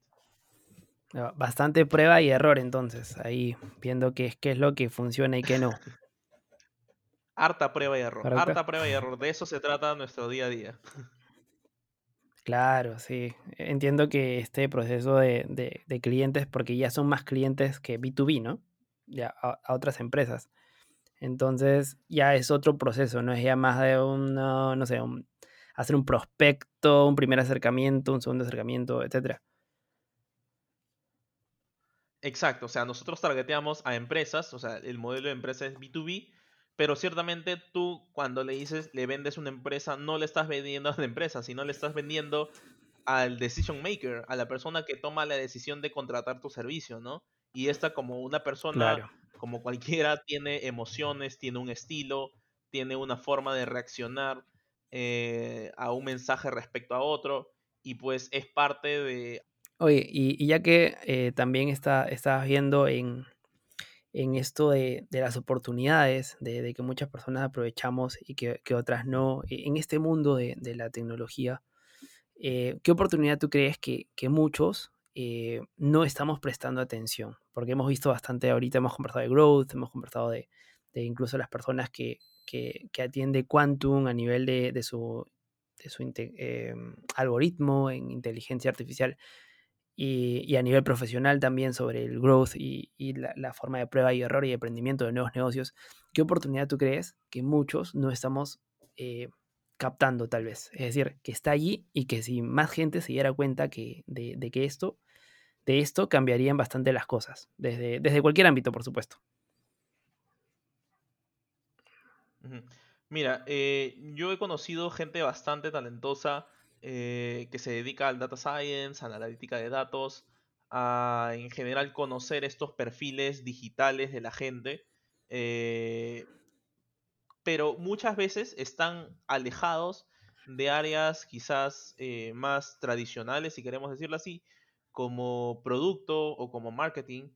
[1.14, 5.42] Ah, bastante prueba y error entonces, ahí viendo qué, qué es lo que funciona y
[5.42, 5.70] qué no.
[7.34, 8.26] Harta prueba y error.
[8.36, 9.16] Harta prueba y error.
[9.16, 10.78] De eso se trata nuestro día a día.
[12.48, 13.34] Claro, sí.
[13.58, 18.58] Entiendo que este proceso de, clientes, porque ya son más clientes que B2B, ¿no?
[19.06, 20.48] Ya a, otras empresas.
[21.20, 24.98] Entonces ya es otro proceso, no es ya más de un, no sé,
[25.74, 29.42] hacer un prospecto, un primer acercamiento, un segundo acercamiento, etcétera.
[32.22, 36.32] Exacto, o sea, nosotros targeteamos a empresas, o sea, el modelo de empresa es B2B,
[36.74, 40.94] pero ciertamente tú cuando le dices, le vendes una empresa, no le estás vendiendo a
[40.96, 42.50] la empresa, sino le estás vendiendo
[43.04, 47.22] al decision maker, a la persona que toma la decisión de contratar tu servicio, ¿no?
[47.52, 48.98] Y esta como una persona,
[49.36, 52.32] como cualquiera, tiene emociones, tiene un estilo,
[52.70, 54.44] tiene una forma de reaccionar
[54.90, 57.48] eh, a un mensaje respecto a otro,
[57.82, 59.42] y pues es parte de...
[59.80, 62.08] Oye, y, ya que eh, también está,
[62.44, 63.26] viendo en,
[64.12, 69.68] en esto de, las oportunidades, de, que muchas personas aprovechamos y que, otras no, e,
[69.68, 71.62] en este mundo de, la tecnología,
[72.40, 77.36] eh, ¿qué oportunidad tú crees que, muchos eh, no estamos prestando atención?
[77.52, 80.48] Porque hemos visto bastante, ahorita hemos conversado de growth, hemos conversado de,
[80.94, 85.24] incluso las personas que, que, atiende Quantum a nivel de, su,
[85.86, 86.74] su eh,
[87.14, 89.16] algoritmo en inteligencia artificial
[90.00, 94.44] y, a nivel profesional también sobre el growth y, la, forma de prueba y error
[94.44, 95.74] y emprendimiento de nuevos negocios,
[96.12, 98.60] ¿qué oportunidad tú crees que muchos no estamos
[98.96, 99.28] eh,
[99.76, 100.70] captando tal vez?
[100.72, 104.38] Es decir, que está allí y que si más gente se diera cuenta que, de,
[104.52, 105.00] que esto,
[105.66, 109.16] de esto cambiarían bastante las cosas, desde, desde cualquier ámbito, por supuesto.
[113.08, 116.46] Mira, eh, yo he conocido gente bastante talentosa
[116.82, 120.26] eh, que se dedica al data science, a la analítica de datos,
[120.70, 124.86] a en general conocer estos perfiles digitales de la gente.
[125.28, 126.26] Eh,
[127.42, 130.06] pero muchas veces están alejados
[130.46, 134.42] de áreas quizás eh, más tradicionales, si queremos decirlo así,
[134.90, 137.30] como producto o como marketing.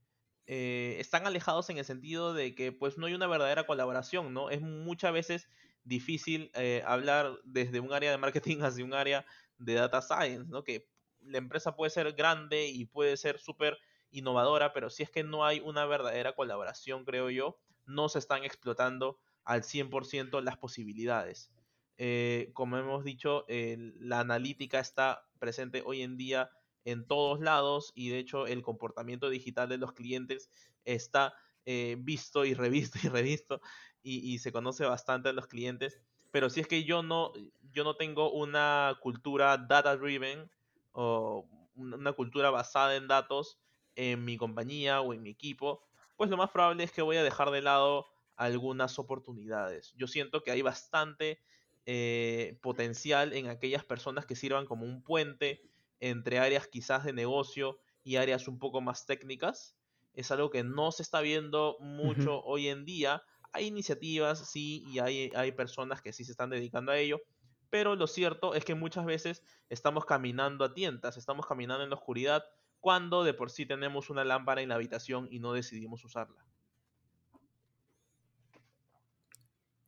[0.46, 4.50] están alejados en el sentido de que pues no hay una verdadera colaboración, ¿no?
[4.50, 5.48] Es muchas veces
[5.84, 9.24] difícil eh, hablar desde un área de marketing hacia un área
[9.58, 10.64] de data science, ¿no?
[10.64, 10.88] Que
[11.20, 13.78] la empresa puede ser grande y puede ser súper
[14.10, 18.44] innovadora, pero si es que no hay una verdadera colaboración, creo yo, no se están
[18.44, 21.50] explotando al 100% las posibilidades.
[21.96, 26.50] Eh, como hemos dicho, la analítica está presente hoy en día
[26.84, 30.50] en todos lados y de hecho el comportamiento digital de los clientes
[30.84, 33.60] está eh, visto y revisto y revisto
[34.02, 36.00] y, se conoce bastante a los clientes.
[36.30, 37.32] Pero si es que yo no,
[37.72, 40.50] yo no tengo una cultura data driven
[40.92, 43.58] o una cultura basada en datos
[43.94, 45.84] en mi compañía o en mi equipo,
[46.16, 49.92] pues lo más probable es que voy a dejar de lado algunas oportunidades.
[49.96, 51.40] Yo siento que hay bastante
[51.84, 55.62] eh, potencial en aquellas personas que sirvan como un puente
[56.00, 59.76] entre áreas quizás de negocio y áreas un poco más técnicas.
[60.14, 63.22] Es algo que no se está viendo mucho hoy en día.
[63.52, 67.20] Hay iniciativas, sí, y hay, hay personas que sí se están dedicando a ello,
[67.70, 71.96] pero lo cierto es que muchas veces estamos caminando a tientas, estamos caminando en la
[71.96, 72.44] oscuridad
[72.80, 76.44] cuando de por sí tenemos una lámpara en la habitación y no decidimos usarla.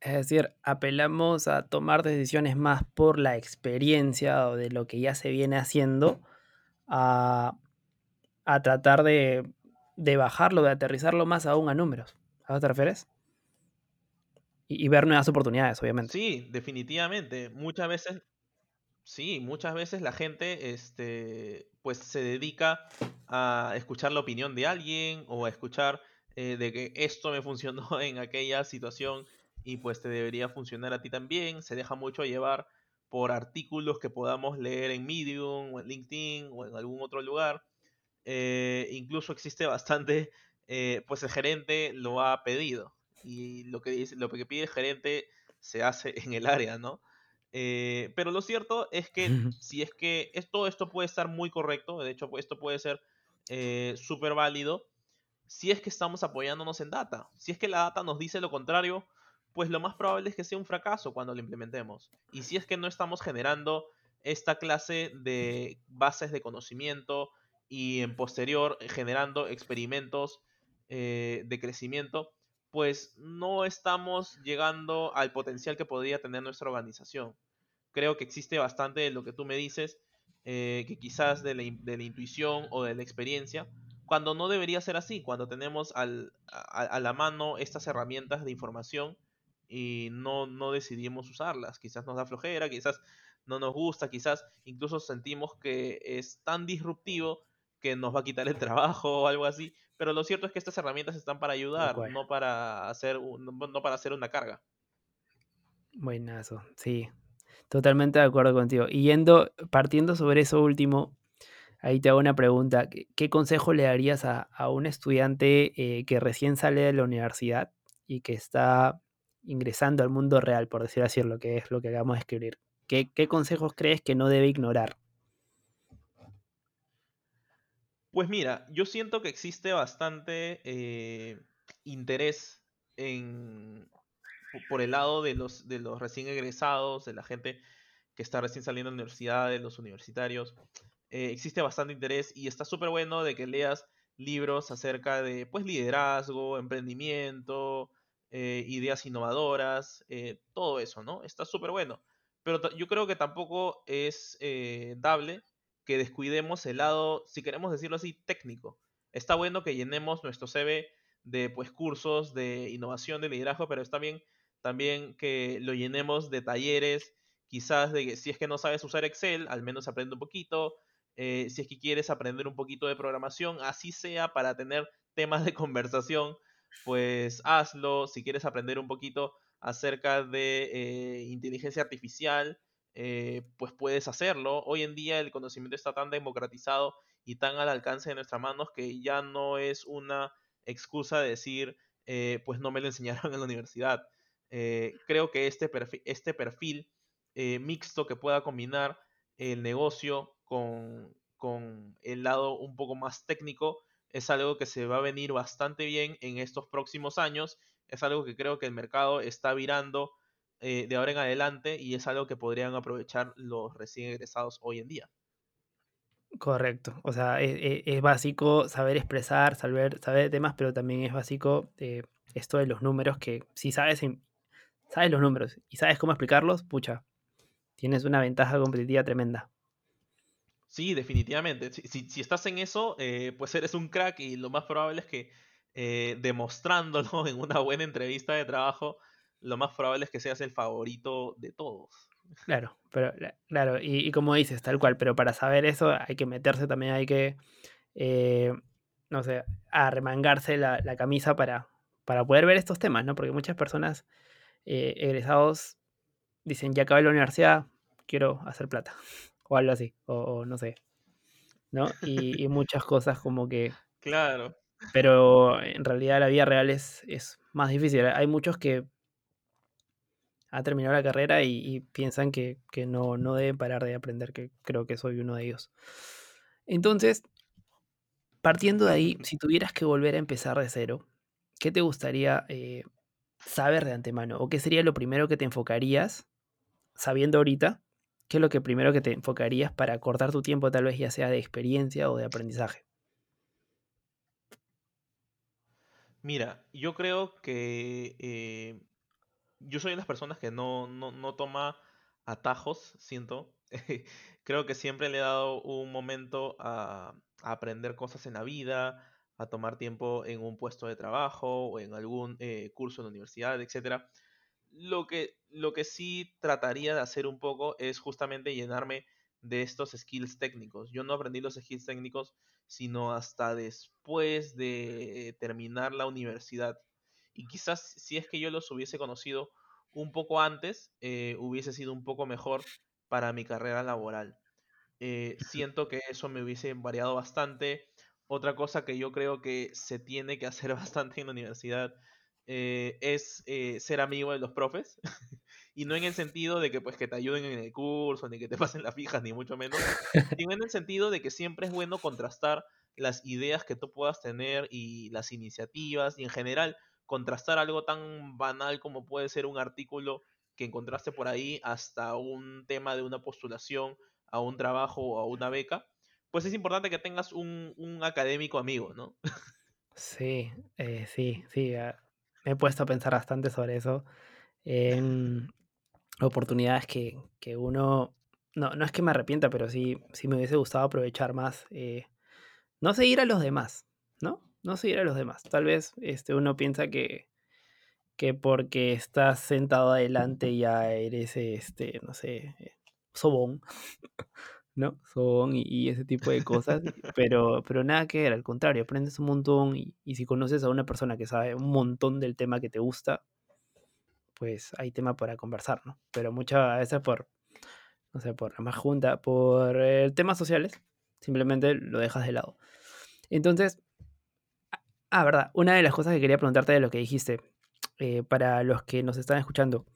[0.00, 5.14] Es decir, apelamos a tomar decisiones más por la experiencia o de lo que ya
[5.14, 6.20] se viene haciendo,
[6.86, 7.56] a,
[8.62, 9.50] tratar de,
[9.96, 12.16] de, bajarlo, de aterrizarlo más aún a números.
[12.46, 13.08] ¿A qué te refieres?
[14.66, 16.12] Y, ver nuevas oportunidades, obviamente.
[16.12, 17.50] Sí, definitivamente.
[17.50, 18.22] Muchas veces,
[19.02, 22.88] sí, muchas veces la gente este, pues se dedica
[23.26, 26.00] a escuchar la opinión de alguien o a escuchar
[26.36, 29.26] eh, de que esto me funcionó en aquella situación
[29.64, 31.62] y pues te debería funcionar a ti también.
[31.62, 32.66] Se deja mucho llevar
[33.10, 37.62] por artículos que podamos leer en Medium o en LinkedIn o en algún otro lugar.
[38.24, 40.30] Eh, incluso existe bastante,
[40.68, 42.94] eh, pues el gerente lo ha pedido
[43.24, 45.28] y lo que, dice, lo que pide el gerente
[45.60, 47.00] se hace en el área, ¿no?
[47.52, 52.02] Eh, pero lo cierto es que si es que todo esto puede estar muy correcto,
[52.02, 53.00] de hecho esto puede ser
[53.96, 54.86] súper válido,
[55.46, 57.28] si es que estamos apoyándonos en data.
[57.38, 59.06] Si es que la data nos dice lo contrario,
[59.52, 62.10] pues lo más probable es que sea un fracaso cuando lo implementemos.
[62.32, 63.86] Y si es que no estamos generando
[64.22, 67.30] esta clase de bases de conocimiento
[67.68, 70.40] y en posterior generando experimentos
[70.88, 72.32] eh, de crecimiento,
[72.74, 77.36] pues no estamos llegando al potencial que podría tener nuestra organización.
[77.92, 79.96] Creo que existe bastante de lo que tú me dices,
[80.44, 83.68] eh, que quizás de la, intuición o de la experiencia,
[84.06, 86.08] cuando no debería ser así, cuando tenemos a,
[86.48, 89.16] a la mano estas herramientas de información
[89.68, 91.78] y no, no decidimos usarlas.
[91.78, 93.00] Quizás nos da flojera, quizás
[93.46, 97.44] no nos gusta, quizás incluso sentimos que es tan disruptivo
[97.78, 99.72] que nos va a quitar el trabajo o algo así.
[99.96, 103.94] Pero lo cierto es que estas herramientas están para ayudar, no para hacer no para
[103.94, 104.62] hacer una carga.
[105.94, 107.08] Buenazo, sí.
[107.68, 108.86] Totalmente de acuerdo contigo.
[108.88, 111.16] Y yendo, partiendo sobre eso último,
[111.80, 112.88] ahí te hago una pregunta.
[112.88, 117.72] ¿Qué, consejo le darías a, un estudiante eh, que recién sale de la universidad
[118.06, 119.00] y que está
[119.42, 122.58] ingresando al mundo real, por decir así, lo que es lo que acabamos de escribir.
[122.86, 124.96] ¿Qué, consejos crees que no debe ignorar?
[128.14, 131.42] Pues mira, yo siento que existe bastante eh,
[131.82, 132.64] interés
[132.96, 133.90] en,
[134.68, 135.64] por el lado de los,
[135.98, 137.60] recién egresados, de la gente
[138.14, 140.54] que está recién saliendo de la universidad, de los universitarios.
[141.10, 143.84] Eh, existe bastante interés y está súper bueno de que leas
[144.16, 147.90] libros acerca de pues liderazgo, emprendimiento,
[148.30, 150.04] eh, ideas innovadoras,
[150.52, 151.24] todo eso, ¿no?
[151.24, 152.00] Está súper bueno.
[152.44, 154.38] Pero yo creo que tampoco es
[154.98, 155.42] dable
[155.84, 158.78] que descuidemos el lado, si queremos decirlo así, técnico.
[159.12, 160.86] Está bueno que llenemos nuestro CV
[161.22, 164.22] de pues cursos de innovación, de liderazgo, pero está bien
[164.60, 167.14] también que lo llenemos de talleres,
[167.48, 170.74] quizás de que si es que no sabes usar Excel, al menos aprende un poquito,
[171.16, 175.54] si es que quieres aprender un poquito de programación, así sea para tener temas de
[175.54, 176.36] conversación
[176.84, 178.06] pues hazlo.
[178.06, 182.58] Si quieres aprender un poquito acerca de eh, inteligencia artificial,
[182.94, 184.62] eh, pues puedes hacerlo.
[184.64, 188.68] Hoy en día el conocimiento está tan democratizado y tan al alcance de nuestras manos
[188.74, 190.32] que ya no es una
[190.64, 191.76] excusa de decir,
[192.06, 194.06] eh, pues no me lo enseñaron en la universidad.
[194.50, 196.88] creo que este perfil, este perfil
[197.34, 198.98] mixto que pueda combinar
[199.38, 203.82] el negocio con, con el lado un poco más técnico
[204.14, 207.58] es algo que se va a venir bastante bien en estos próximos años.
[207.88, 210.12] Es algo que creo que el mercado está virando
[210.60, 214.78] eh, de ahora en adelante y es algo que podrían aprovechar los recién egresados hoy
[214.80, 215.10] en día.
[216.38, 216.98] Correcto.
[217.04, 217.50] O sea, e,
[217.86, 222.02] e, es, básico saber expresar, saber, saber temas, pero también es básico eh,
[222.34, 224.00] esto de los números, que si sabes,
[224.90, 227.04] sabes los números y sabes cómo explicarlos, pucha,
[227.76, 229.50] tienes una ventaja competitiva tremenda.
[230.68, 231.72] Sí, definitivamente.
[231.72, 235.00] Si, si- si estás en eso, eh, pues eres un crack y lo más probable
[235.02, 235.30] es que
[235.74, 238.98] eh, demostrándolo en una buena entrevista de trabajo,
[239.40, 242.10] lo más probable es que seas el favorito de todos.
[242.44, 246.14] Claro, pero la- claro, y, y como dices, tal cual, pero para saber eso hay
[246.16, 247.36] que meterse también, hay que,
[247.94, 248.52] eh,
[249.10, 251.68] no sé, arremangarse la, la camisa para,
[252.04, 253.14] para poder ver estos temas, ¿no?
[253.14, 254.06] Porque muchas personas
[254.66, 255.78] eh, egresados
[256.44, 257.66] dicen, ya acabé la universidad,
[258.06, 258.94] quiero hacer plata,
[259.44, 260.76] o algo así, o, o no sé,
[261.72, 261.94] ¿no?
[262.00, 264.54] Y, y muchas cosas como que, Claro.
[264.92, 268.06] pero en realidad la vida real es, es más difícil.
[268.06, 268.84] Hay muchos que
[270.56, 274.32] han terminado la carrera y, y piensan que, que no, no deben parar de aprender,
[274.32, 275.70] que creo que soy uno de ellos.
[276.66, 277.22] Entonces,
[278.40, 281.08] partiendo de ahí, si tuvieras que volver a empezar de cero,
[281.58, 282.82] ¿qué te gustaría eh,
[283.38, 284.38] saber de antemano?
[284.38, 286.28] ¿O qué sería lo primero que te enfocarías,
[286.94, 287.82] sabiendo ahorita,
[288.28, 291.10] qué es lo que primero que te enfocarías para cortar tu tiempo, tal vez ya
[291.10, 292.86] sea de experiencia o de aprendizaje?
[296.22, 298.80] Mira, yo creo que eh,
[299.68, 301.76] yo soy de las personas que no, no, no toma
[302.24, 303.54] atajos, siento.
[304.44, 309.04] Creo que siempre le he dado un momento a, aprender cosas en la vida,
[309.36, 313.10] a tomar tiempo en un puesto de trabajo o en algún eh, curso en la
[313.10, 314.08] universidad, etcétera.
[314.70, 319.06] Lo que, lo que sí trataría de hacer un poco es justamente llenarme
[319.40, 320.90] de estos skills técnicos.
[320.90, 322.34] Yo no aprendí los skills técnicos
[322.66, 326.78] sino hasta después de terminar la universidad.
[327.34, 329.50] Y quizás si es que yo los hubiese conocido
[329.92, 332.64] un poco antes, eh, hubiese sido un poco mejor
[333.08, 334.38] para mi carrera laboral.
[335.00, 337.88] Eh, siento que eso me hubiese variado bastante.
[338.26, 341.94] Otra cosa que yo creo que se tiene que hacer bastante en la universidad
[342.46, 345.00] eh, es eh, ser amigo de los profes.
[345.74, 348.38] y no en el sentido de que pues que te ayuden en el curso, ni
[348.38, 349.80] que te pasen las fijas, ni mucho menos,
[350.38, 352.64] sino en el sentido de que siempre es bueno contrastar
[352.96, 356.76] las ideas que tú puedas tener y las iniciativas, y en general
[357.06, 360.24] contrastar algo tan banal como puede ser un artículo
[360.56, 363.96] que encontraste por ahí hasta un tema de una postulación
[364.30, 365.86] a un trabajo o a una beca,
[366.30, 369.16] pues es importante que tengas un, un académico amigo, ¿no?
[369.94, 371.74] Sí, eh, sí, sí.
[371.74, 372.02] ah,
[372.44, 374.04] me he puesto a pensar bastante sobre eso.
[374.64, 375.48] En
[376.20, 378.16] oportunidades que, que uno.
[378.56, 381.66] No, no es que me arrepienta, pero sí, sí me hubiese gustado aprovechar más.
[381.70, 382.06] eh,
[382.80, 383.86] no seguir a los demás,
[384.20, 384.42] ¿no?
[384.64, 385.42] No seguir a los demás.
[385.44, 387.28] Tal vez este, uno piensa que,
[388.16, 392.76] que porque estás sentado adelante ya eres, este, no sé, eh,
[393.14, 393.62] sobón,
[394.76, 395.00] ¿no?
[395.12, 396.82] Sobón y, y ese tipo de cosas.
[397.16, 400.70] Pero, pero nada que ver, al contrario, aprendes un montón y, y si conoces a
[400.70, 403.24] una persona que sabe un montón del tema que te gusta,
[404.34, 405.98] pues hay tema para conversar, ¿no?
[406.12, 407.28] Pero muchas veces por,
[408.12, 410.82] no sé, por más junta, por eh, temas sociales,
[411.20, 412.58] simplemente lo dejas de lado.
[413.30, 413.80] Entonces,
[415.14, 417.40] ah, verdad, una de las cosas que quería preguntarte de lo que dijiste,
[417.98, 419.86] eh, para los que nos están escuchando,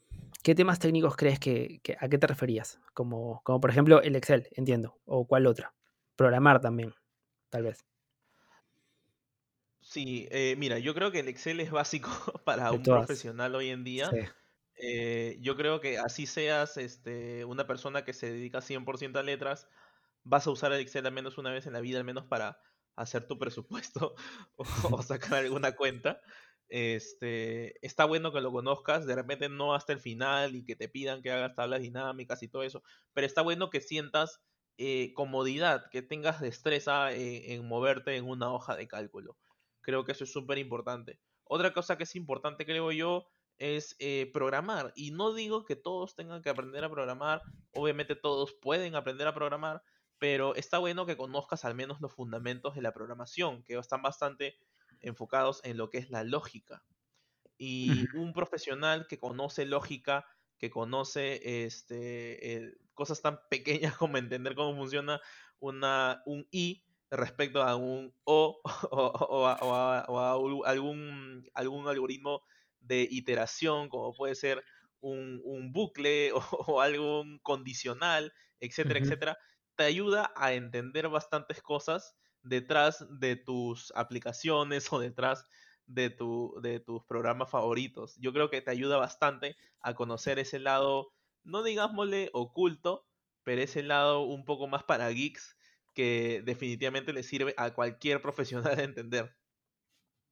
[0.43, 2.81] ¿qué temas técnicos crees que, que- a qué te referías?
[2.95, 5.75] Como, como por ejemplo el Excel, entiendo, o cuál otra.
[6.17, 6.95] Programar también,
[7.51, 7.85] tal vez,
[9.81, 12.11] Sí, eh, mira, yo creo que el Excel es básico
[12.45, 14.11] para un profesional hoy en día.
[14.11, 14.19] Sí.
[14.81, 19.67] Eh, yo creo que así seas este, una persona que se dedica 100% a letras,
[20.25, 22.61] vas a usar el Excel al menos una vez en la vida, al menos para
[23.03, 24.15] hacer tu presupuesto
[24.57, 26.21] o, o sacar alguna cuenta.
[26.69, 30.89] Este, está bueno que lo conozcas, de repente no hasta el final y que te
[30.89, 32.83] pidan que hagas tablas dinámicas y todo eso,
[33.15, 34.43] pero está bueno que sientas
[34.77, 39.39] eh, comodidad, que tengas destreza eh, en moverte en una hoja de cálculo.
[39.81, 41.19] Creo que eso es súper importante.
[41.45, 43.27] Otra cosa que es importante, creo yo,
[43.57, 44.93] es eh, programar.
[44.95, 47.43] Y no digo que todos tengan que aprender a programar,
[47.73, 49.83] obviamente todos pueden aprender a programar,
[50.19, 54.57] pero está bueno que conozcas al menos los fundamentos de la programación, que están bastante
[55.01, 56.85] enfocados en lo que es la lógica.
[57.59, 60.27] Y un profesional que conoce lógica,
[60.59, 65.21] que conoce este, eh, cosas tan pequeñas como entender cómo funciona
[65.59, 68.61] una, un i respecto a un o
[68.91, 72.43] o, o a, o a- o a u- algún, algún algoritmo
[72.81, 74.63] de iteración, como puede ser
[75.01, 76.33] un, un bucle
[76.69, 79.39] o, algún condicional, etcétera, etcétera,
[79.79, 85.47] te ayuda a entender bastantes cosas detrás de tus aplicaciones o detrás
[85.87, 88.17] de, tu, de tus programas favoritos.
[88.19, 91.15] Yo creo que te ayuda bastante a conocer ese lado,
[91.45, 93.07] no digámosle oculto,
[93.45, 95.57] pero ese lado un poco más para geeks
[95.95, 99.37] que definitivamente le sirve a cualquier profesional de entender.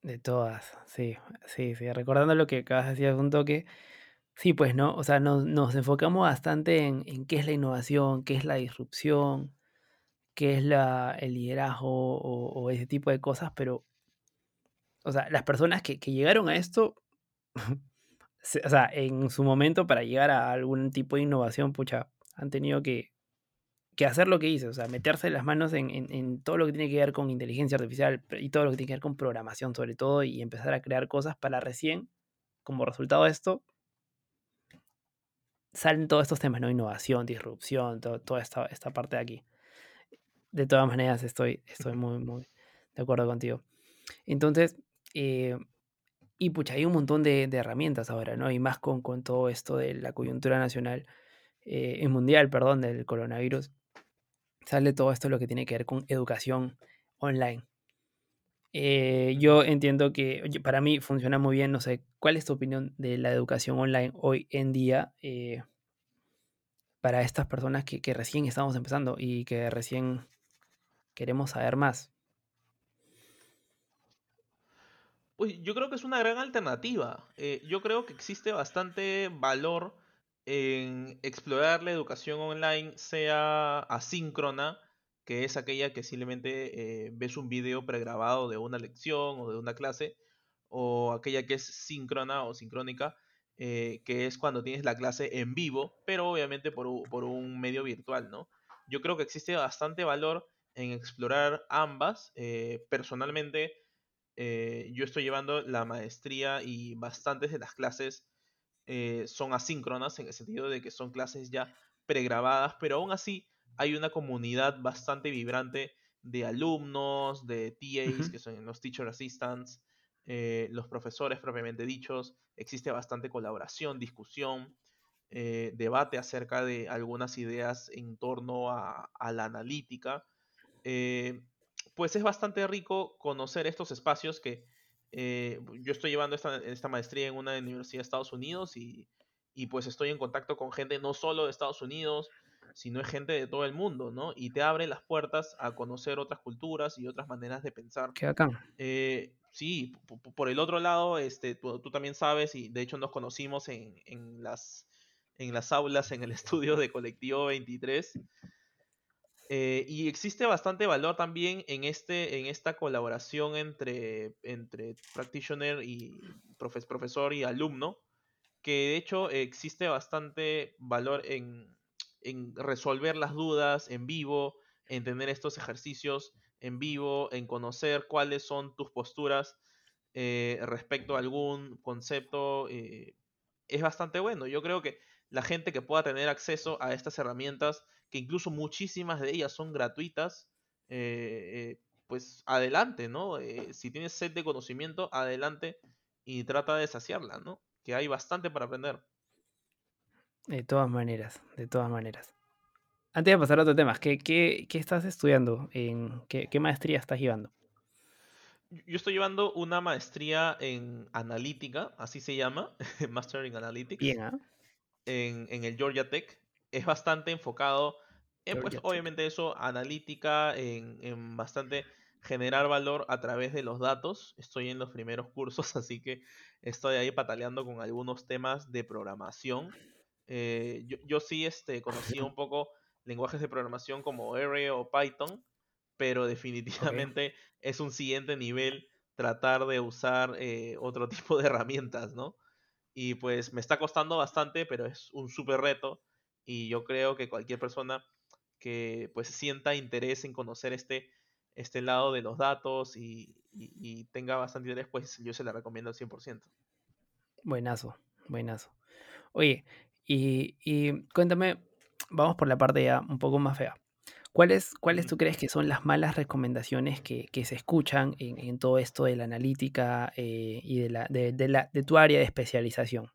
[0.03, 1.17] De todas, sí,
[1.47, 1.93] sí, sí.
[1.93, 3.67] Recordando lo que acabas de decir un toque,
[4.37, 4.95] sí, pues, ¿no?
[4.95, 8.57] O sea, nos, nos enfocamos bastante en, en qué es la innovación, qué es la
[8.57, 9.53] disrupción,
[10.35, 13.85] qué es la, el liderazgo o, ese tipo de cosas, pero,
[15.05, 16.95] o sea, las personas que, que llegaron a esto,
[18.65, 22.83] o sea, en su momento para llegar a algún tipo de innovación, pucha, han tenido
[22.83, 23.13] que,
[23.97, 26.67] que hacer lo que hice, o sea, meterse las manos en, en, en, todo lo
[26.67, 29.17] que tiene que ver con inteligencia artificial y todo lo que tiene que ver con
[29.17, 32.11] programación sobre todo y empezar a crear cosas para recién,
[32.63, 33.63] como resultado de esto,
[35.77, 36.71] salen todos estos temas, ¿no?
[36.71, 39.45] Innovación, disrupción, toda esta, esta parte de aquí.
[40.51, 42.49] De todas maneras, estoy, estoy muy, muy
[42.95, 43.63] de acuerdo contigo.
[44.27, 44.77] Entonces,
[45.15, 45.57] eh,
[46.39, 48.51] y pucha, hay un montón de, de, herramientas ahora, ¿no?
[48.51, 51.07] Y más con, con todo esto de la coyuntura nacional,
[51.65, 53.71] eh, mundial, perdón, del coronavirus
[54.67, 56.77] sale todo esto lo que tiene que ver con educación
[57.19, 57.63] online.
[58.79, 62.95] Eh, yo entiendo que para mí funciona muy bien, no sé, ¿cuál es tu opinión
[62.99, 65.63] de la educación online hoy en día eh,
[67.01, 70.29] para estas personas que, recién estamos empezando y que recién
[71.15, 72.13] queremos saber más?
[75.37, 77.27] Pues yo creo que es una gran alternativa.
[77.39, 79.97] Eh, yo creo que existe bastante valor
[80.45, 84.79] en explorar la educación online sea asíncrona,
[85.27, 89.59] que es aquella que simplemente eh, ves un video pregrabado de una lección o de
[89.59, 90.17] una clase,
[90.69, 93.17] o aquella que es síncrona o sincrónica,
[93.59, 98.31] eh, que es cuando tienes la clase en vivo, pero obviamente por, un medio virtual,
[98.31, 98.49] ¿no?
[98.87, 102.31] Yo creo que existe bastante valor en explorar ambas.
[102.37, 103.73] Eh, personalmente,
[104.37, 108.27] yo estoy llevando la maestría y bastantes de las clases
[109.27, 111.75] son asíncronas en el sentido de que son clases ya
[112.05, 118.65] pregrabadas, pero aún así hay una comunidad bastante vibrante de alumnos, de TAs, que son
[118.65, 119.81] los Teacher Assistants,
[120.27, 124.77] eh, los profesores propiamente dichos, existe bastante colaboración, discusión,
[125.31, 130.27] eh, debate acerca de algunas ideas en torno a, a la analítica.
[131.95, 134.67] pues es bastante rico conocer estos espacios que
[135.13, 139.09] eh, yo estoy llevando esta, esta, maestría en una universidad de Estados Unidos y,
[139.55, 142.29] y, pues estoy en contacto con gente no solo de Estados Unidos,
[142.77, 144.35] sino es gente de todo el mundo, ¿no?
[144.37, 148.13] Y te abre las puertas a conocer otras culturas y otras maneras de pensar.
[148.13, 148.51] Qué acá.
[148.77, 149.97] Eh, sí,
[150.35, 153.95] por el otro lado, este, tú, tú, también sabes, y de hecho nos conocimos en,
[154.05, 154.87] en, las,
[155.39, 158.21] en las aulas, en el estudio de Colectivo 23.
[159.49, 166.21] Eh, y existe bastante valor también en, este, en esta colaboración entre, entre practitioner y
[166.59, 167.97] profesor y alumno,
[168.61, 171.75] que de hecho existe bastante valor en,
[172.27, 174.59] en, resolver las dudas en vivo,
[174.89, 179.57] en tener estos ejercicios en vivo, en conocer cuáles son tus posturas
[180.15, 182.69] eh, respecto a algún concepto.
[182.69, 183.15] Eh,
[183.69, 184.47] es bastante bueno.
[184.47, 184.99] Yo creo que
[185.31, 189.73] la gente que pueda tener acceso a estas herramientas que incluso muchísimas de ellas son
[189.73, 190.49] gratuitas,
[190.89, 193.39] eh, pues adelante, ¿no?
[193.73, 195.79] Si tienes sed de conocimiento, adelante
[196.25, 197.61] y trata de saciarla, ¿no?
[197.83, 199.03] Que hay bastante para aprender.
[200.47, 202.33] De todas maneras, de todas maneras.
[203.13, 205.69] Antes de pasar a otro tema, ¿qué, qué, qué estás estudiando?
[205.73, 207.51] En, qué, qué, maestría estás llevando?
[208.71, 212.77] Yo estoy llevando una maestría en analítica, así se llama,
[213.11, 214.01] Master in Analytics.
[214.01, 214.39] Bien, ¿ah?
[215.07, 216.39] en, en, el Georgia Tech
[216.73, 217.97] es bastante enfocado
[218.45, 221.85] en, pues, obviamente eso, analítica, en, en, bastante
[222.21, 224.35] generar valor a través de los datos.
[224.39, 226.23] Estoy en los primeros cursos, así que
[226.63, 229.71] estoy ahí pataleando con algunos temas de programación.
[230.27, 232.71] Eh, yo, yo, sí este, conocí un poco
[233.05, 235.45] lenguajes de programación como R o Python,
[235.97, 242.37] pero definitivamente es un siguiente nivel tratar de usar eh, otro tipo de herramientas, ¿no?
[242.95, 246.03] Y pues me está costando bastante, pero es un súper reto
[246.47, 248.05] y yo creo que cualquier persona
[248.59, 251.11] que pues sienta interés en conocer este,
[251.57, 253.35] este lado de los datos y,
[254.13, 256.43] tenga bastante interés, pues yo se la recomiendo al 100%.
[257.43, 257.97] Buenazo,
[258.29, 258.71] buenazo.
[259.33, 259.65] Oye,
[260.07, 261.59] y, cuéntame,
[262.11, 263.75] vamos por la parte ya un poco más fea.
[264.33, 269.05] ¿Cuáles, ¿Cuáles tú crees que son las malas recomendaciones que, se escuchan en, todo esto
[269.05, 273.11] de la analítica eh, y de, la, de, la, de tu área de especialización?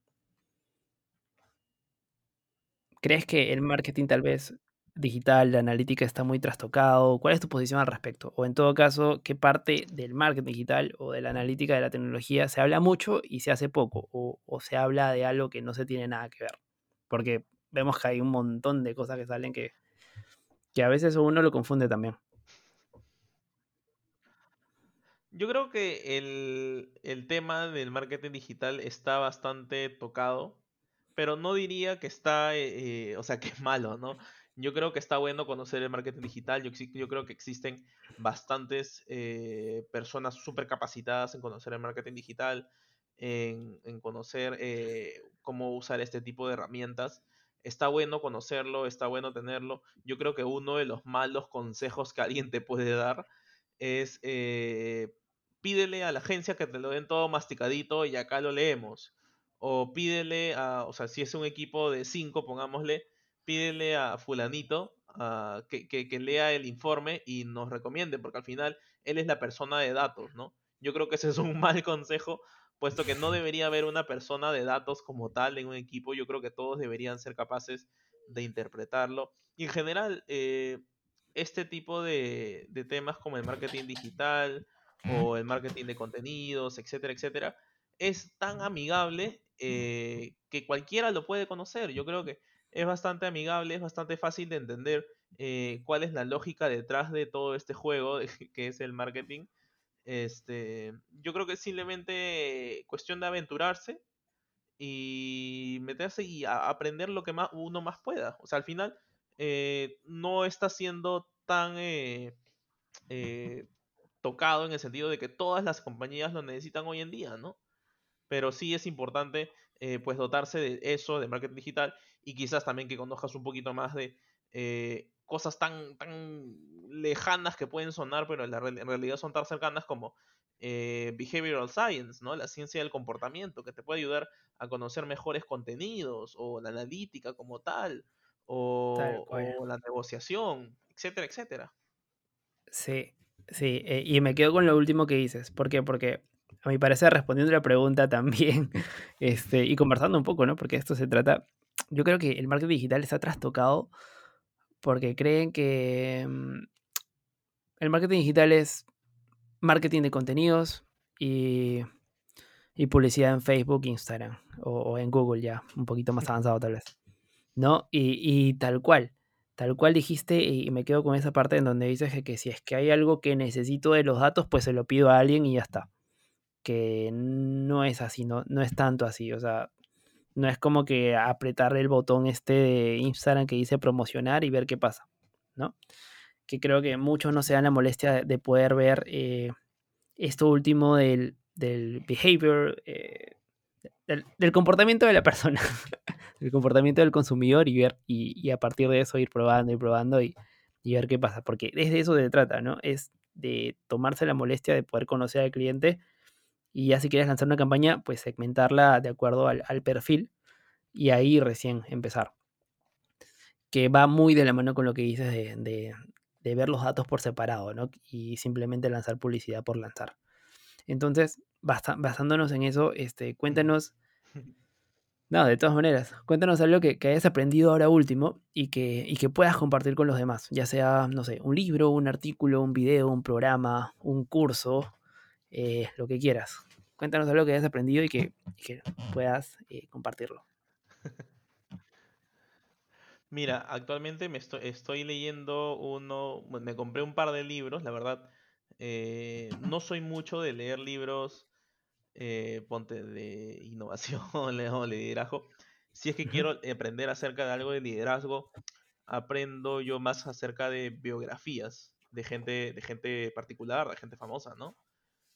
[3.02, 4.54] ¿Crees que el marketing tal vez
[4.96, 7.20] digital, la analítica está muy trastocado?
[7.20, 8.34] ¿Cuál es tu posición al respecto?
[8.36, 11.90] O en todo caso, ¿qué parte del marketing digital o de la analítica de la
[11.90, 14.10] tecnología se habla mucho y se hace poco?
[14.12, 16.60] O, se habla de algo que no se tiene nada que ver?
[17.12, 19.74] Porque vemos que hay un montón de cosas que salen que,
[20.74, 22.16] que a veces uno lo confunde también.
[25.30, 30.58] Yo creo que el, el tema del marketing digital está bastante tocado
[31.16, 34.18] pero no diría que está, eh, o sea, que es malo, ¿no?
[34.56, 36.62] Yo creo que está bueno conocer el marketing digital.
[36.62, 37.86] Yo, yo creo que existen
[38.18, 42.70] bastantes eh, personas súper capacitadas en conocer el marketing digital,
[43.22, 47.24] en, conocer eh, cómo usar este tipo de herramientas.
[47.64, 49.84] Está bueno conocerlo, está bueno tenerlo.
[50.04, 53.28] Yo creo que uno de los malos consejos que alguien te puede dar
[53.80, 55.14] es eh,
[55.62, 59.14] pídele a la agencia que te lo den todo masticadito y acá lo leemos.
[59.60, 63.06] O pídele a, o sea, si es un equipo de cinco, pongámosle,
[63.46, 64.96] pídele a fulanito
[65.70, 69.94] que, lea el informe y nos recomiende, porque al final él es la persona de
[69.94, 70.56] datos, ¿no?
[70.80, 72.42] Yo creo que ese es un mal consejo,
[72.82, 76.26] puesto que no debería haber una persona de datos como tal en un equipo, yo
[76.26, 77.88] creo que todos deberían ser capaces
[78.28, 79.36] de interpretarlo.
[79.56, 80.80] Y en general, eh,
[81.36, 84.66] este tipo de, de temas como el marketing digital
[85.14, 87.56] o el marketing de contenidos, etcétera, etcétera,
[88.00, 91.92] es tan amigable eh, que cualquiera lo puede conocer.
[91.92, 92.40] Yo creo que
[92.72, 95.06] es bastante amigable, es bastante fácil de entender
[95.38, 98.18] eh, cuál es la lógica detrás de todo este juego
[98.56, 99.46] que es el marketing.
[100.06, 104.02] Este, yo creo que es simplemente cuestión de aventurarse
[104.78, 108.38] y meterse y aprender lo que más, uno más pueda.
[108.40, 108.98] O sea, al final
[109.38, 112.36] eh, no está siendo tan eh,
[114.22, 117.60] tocado en el sentido de que todas las compañías lo necesitan hoy en día, ¿no?
[118.28, 119.52] Pero sí es importante
[120.04, 121.94] pues dotarse de eso, de marketing digital,
[122.24, 124.16] y quizás también que conozcas un poquito más de
[124.52, 126.58] eh, cosas tan, tan
[126.90, 128.52] lejanas que pueden sonar, pero en,
[128.88, 130.14] realidad son tan cercanas como
[130.60, 132.36] eh, behavioral science, ¿no?
[132.36, 137.34] La ciencia del comportamiento, que te puede ayudar a conocer mejores contenidos, o la analítica
[137.34, 138.06] como tal,
[138.46, 139.26] o,
[139.66, 141.74] la negociación, etcétera, etcétera.
[142.68, 143.16] Sí,
[143.48, 145.50] sí, eh, y me quedo con lo último que dices.
[145.52, 145.82] ¿Por qué?
[145.82, 146.24] Porque
[146.64, 148.70] a mi parecer, respondiendo a la pregunta también,
[149.20, 150.56] este, y conversando un poco, ¿no?
[150.56, 151.48] Porque esto se trata
[151.90, 153.90] yo creo que el marketing digital está trastocado
[154.82, 156.64] porque creen que mm,
[157.80, 158.86] el marketing digital es
[159.60, 160.84] marketing de contenidos
[161.20, 161.84] y,
[162.90, 166.84] publicidad en Facebook, Instagram o, en Google ya, un poquito más avanzado tal vez.
[167.54, 167.88] ¿No?
[167.92, 169.14] Y, tal cual,
[169.56, 172.50] tal cual dijiste y me quedo con esa parte en donde dices que, que si
[172.50, 175.46] es que hay algo que necesito de los datos, pues se lo pido a alguien
[175.46, 175.90] y ya está.
[176.64, 179.32] Que no es así, no, no es tanto así.
[179.34, 179.72] O sea,
[180.36, 184.66] no es como que apretar el botón este de Instagram que dice promocionar y ver
[184.66, 185.08] qué pasa,
[185.56, 185.76] ¿no?
[186.46, 189.52] Que creo que muchos no se dan la molestia de poder ver eh,
[190.16, 193.38] esto último del, behavior, eh,
[194.38, 195.60] del, comportamiento de la persona,
[196.40, 200.22] el comportamiento del consumidor y ver, y, a partir de eso ir probando y probando
[200.22, 200.36] y,
[200.84, 202.78] ver qué pasa, porque desde eso se trata, ¿no?
[202.82, 206.00] Es de tomarse la molestia de poder conocer al cliente
[206.74, 210.30] y ya si quieres lanzar una campaña, pues segmentarla de acuerdo al, perfil
[210.94, 212.34] y ahí recién empezar.
[213.70, 215.94] Que va muy de la mano con lo que dices de,
[216.44, 217.90] ver los datos por separado, ¿no?
[218.10, 220.18] Y simplemente lanzar publicidad por lanzar.
[220.88, 223.94] Entonces, basándonos en eso, este, cuéntanos.
[225.30, 229.30] No, de todas maneras, cuéntanos algo que, hayas aprendido ahora último y que, y que
[229.30, 233.08] puedas compartir con los demás, ya sea, no sé, un libro, un artículo, un video,
[233.08, 234.94] un programa, un curso,
[235.52, 236.66] eh, lo que quieras.
[236.96, 238.34] Cuéntanos algo que hayas aprendido y que,
[239.14, 240.46] puedas eh, compartirlo.
[243.30, 248.30] Mira, actualmente me estoy, leyendo uno, me compré un par de libros, la verdad.
[248.80, 251.48] Eh, no soy mucho de leer libros,
[252.68, 255.48] ponte de innovación o liderazgo.
[255.94, 258.52] Si es que quiero aprender acerca de algo de liderazgo,
[259.06, 264.78] aprendo yo más acerca de biografías de gente, de gente particular, de gente famosa, ¿no?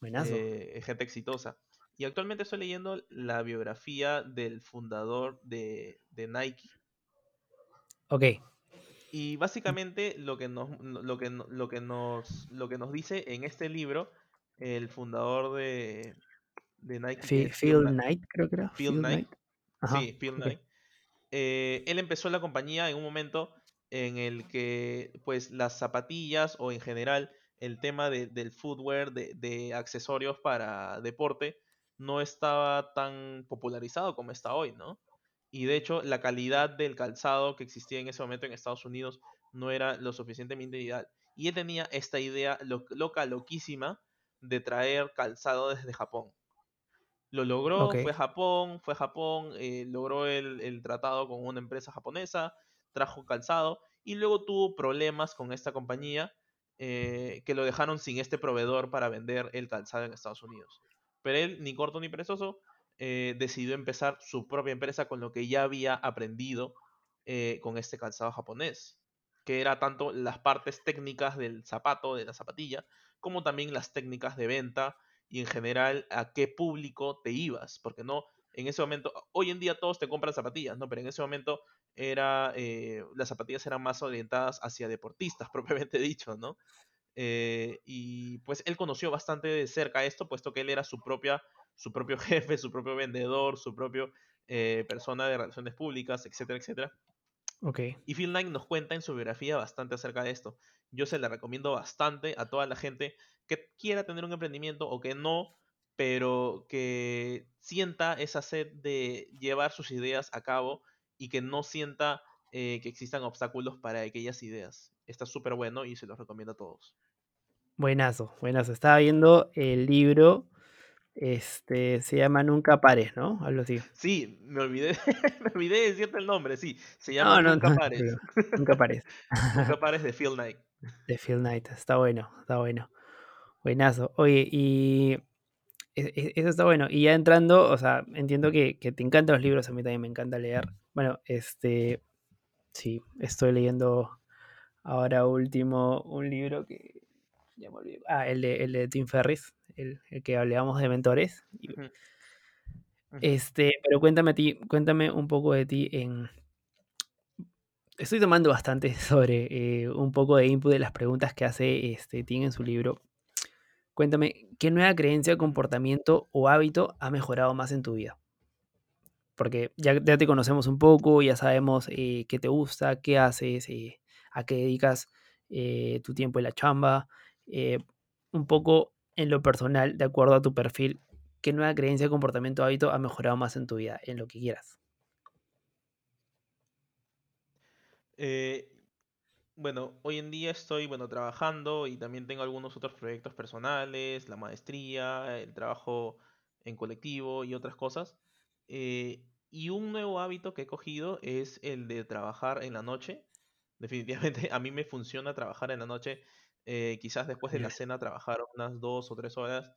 [0.01, 1.57] Eh, gente exitosa.
[1.97, 6.69] Y actualmente estoy leyendo la biografía del fundador de, Nike.
[8.09, 8.23] Ok.
[9.11, 13.45] Y básicamente lo que nos, lo que, lo que nos, lo que nos dice en
[13.45, 14.11] este libro,
[14.59, 16.15] el fundador de,
[16.81, 17.49] Nike.
[17.49, 18.69] Phil, Knight, creo que era.
[18.75, 19.29] Phil, Knight.
[19.87, 20.59] Sí, Phil Knight.
[21.31, 23.53] Eh, él empezó la compañía en un momento
[23.89, 30.37] en el que pues las zapatillas o en general el tema del footwear, de, accesorios
[30.39, 31.57] para deporte,
[31.97, 34.99] no estaba tan popularizado como está hoy, ¿no?
[35.51, 39.21] Y de hecho, la calidad del calzado que existía en ese momento en Estados Unidos
[39.53, 41.07] no era lo suficientemente ideal.
[41.35, 44.01] Y él tenía esta idea loca, loquísima,
[44.41, 46.33] de traer calzado desde Japón.
[47.31, 51.59] Lo logró, fue a Japón, fue a Japón, eh, logró el, el, tratado con una
[51.59, 52.53] empresa japonesa,
[52.93, 56.33] trajo calzado y luego tuvo problemas con esta compañía
[56.77, 60.81] eh, que lo dejaron sin este proveedor para vender el calzado en Estados Unidos.
[61.21, 62.61] Pero él, ni corto ni perezoso,
[62.97, 66.73] eh, decidió empezar su propia empresa con lo que ya había aprendido
[67.25, 68.99] eh, con este calzado japonés,
[69.43, 72.85] que era tanto las partes técnicas del zapato, de la zapatilla,
[73.19, 74.97] como también las técnicas de venta
[75.27, 79.59] y en general a qué público te ibas, porque no, en ese momento, hoy en
[79.59, 80.87] día todos te compran zapatillas, ¿no?
[80.87, 81.61] Pero en ese momento
[81.95, 86.57] era, eh, las zapatillas eran más orientadas hacia deportistas, propiamente dicho, ¿no?
[87.15, 91.41] Eh, y pues él conoció bastante de cerca esto, puesto que él era su propia,
[91.75, 94.11] su propio jefe, su propio vendedor, su propio
[94.47, 96.93] eh, persona de relaciones públicas, etcétera, etcétera.
[97.61, 97.97] Okay.
[98.05, 100.57] Y Phil Knight nos cuenta en su biografía bastante acerca de esto.
[100.91, 103.15] Yo se la recomiendo bastante a toda la gente
[103.47, 105.55] que quiera tener un emprendimiento o que no,
[105.95, 110.83] pero que sienta esa sed de llevar sus ideas a cabo
[111.17, 114.93] y que no sienta eh, que existan obstáculos para aquellas ideas.
[115.07, 116.95] Está súper bueno y se los recomiendo a todos.
[117.77, 118.71] Buenazo, buenazo.
[118.71, 120.47] Estaba viendo el libro,
[121.15, 123.39] este, se llama Nunca Pares, ¿no?
[123.43, 123.79] Algo así.
[123.93, 124.97] Sí, me olvidé,
[125.41, 126.77] me olvidé de decirte el nombre, sí.
[126.97, 128.15] Se llama Nunca Pares.
[128.57, 129.03] Nunca Pares.
[129.57, 130.57] Nunca Pares de Phil Knight.
[131.07, 132.89] De Phil Knight, está bueno, está bueno.
[133.63, 134.13] Buenazo.
[134.15, 135.17] Oye, y
[135.95, 136.87] eso está bueno.
[136.89, 140.01] Y ya entrando, o sea, entiendo que, que, te encantan los libros, a mí también
[140.01, 140.65] me encanta leer.
[140.93, 142.01] Bueno, este,
[142.73, 144.19] sí, estoy leyendo
[144.83, 146.93] ahora último un libro que
[147.55, 148.01] ya me olvidé.
[148.07, 151.45] Ah, el de, el de Tim Ferris, el, el que hablábamos de mentores.
[153.21, 156.29] Este, pero cuéntame a ti, cuéntame un poco de ti en.
[157.97, 159.47] Estoy tomando bastante sobre
[159.83, 163.01] eh, un poco de input de las preguntas que hace este Tim en su libro.
[163.95, 168.19] Cuéntame, ¿qué nueva creencia, comportamiento o hábito ha mejorado más en tu vida?
[169.35, 174.01] Porque ya, te conocemos un poco, ya sabemos eh, qué te gusta, qué haces, eh,
[174.31, 175.07] a qué dedicas
[175.49, 177.07] eh, tu tiempo en la chamba.
[178.31, 181.01] Un poco en lo personal, de acuerdo a tu perfil,
[181.41, 184.39] ¿qué nueva creencia, comportamiento o hábito ha mejorado más en tu vida, en lo que
[184.39, 184.77] quieras?
[188.17, 188.69] Eh,
[189.55, 194.35] bueno, hoy en día estoy, bueno, trabajando y también tengo algunos otros proyectos personales, la
[194.37, 196.17] maestría, el trabajo
[196.65, 198.17] en colectivo y otras cosas.
[198.67, 203.27] Eh, y un nuevo hábito que he cogido es el de trabajar en la noche.
[203.79, 206.21] Definitivamente a mí me funciona trabajar en la noche.
[206.65, 209.71] eh, quizás después de la cena trabajar unas dos o tres horas.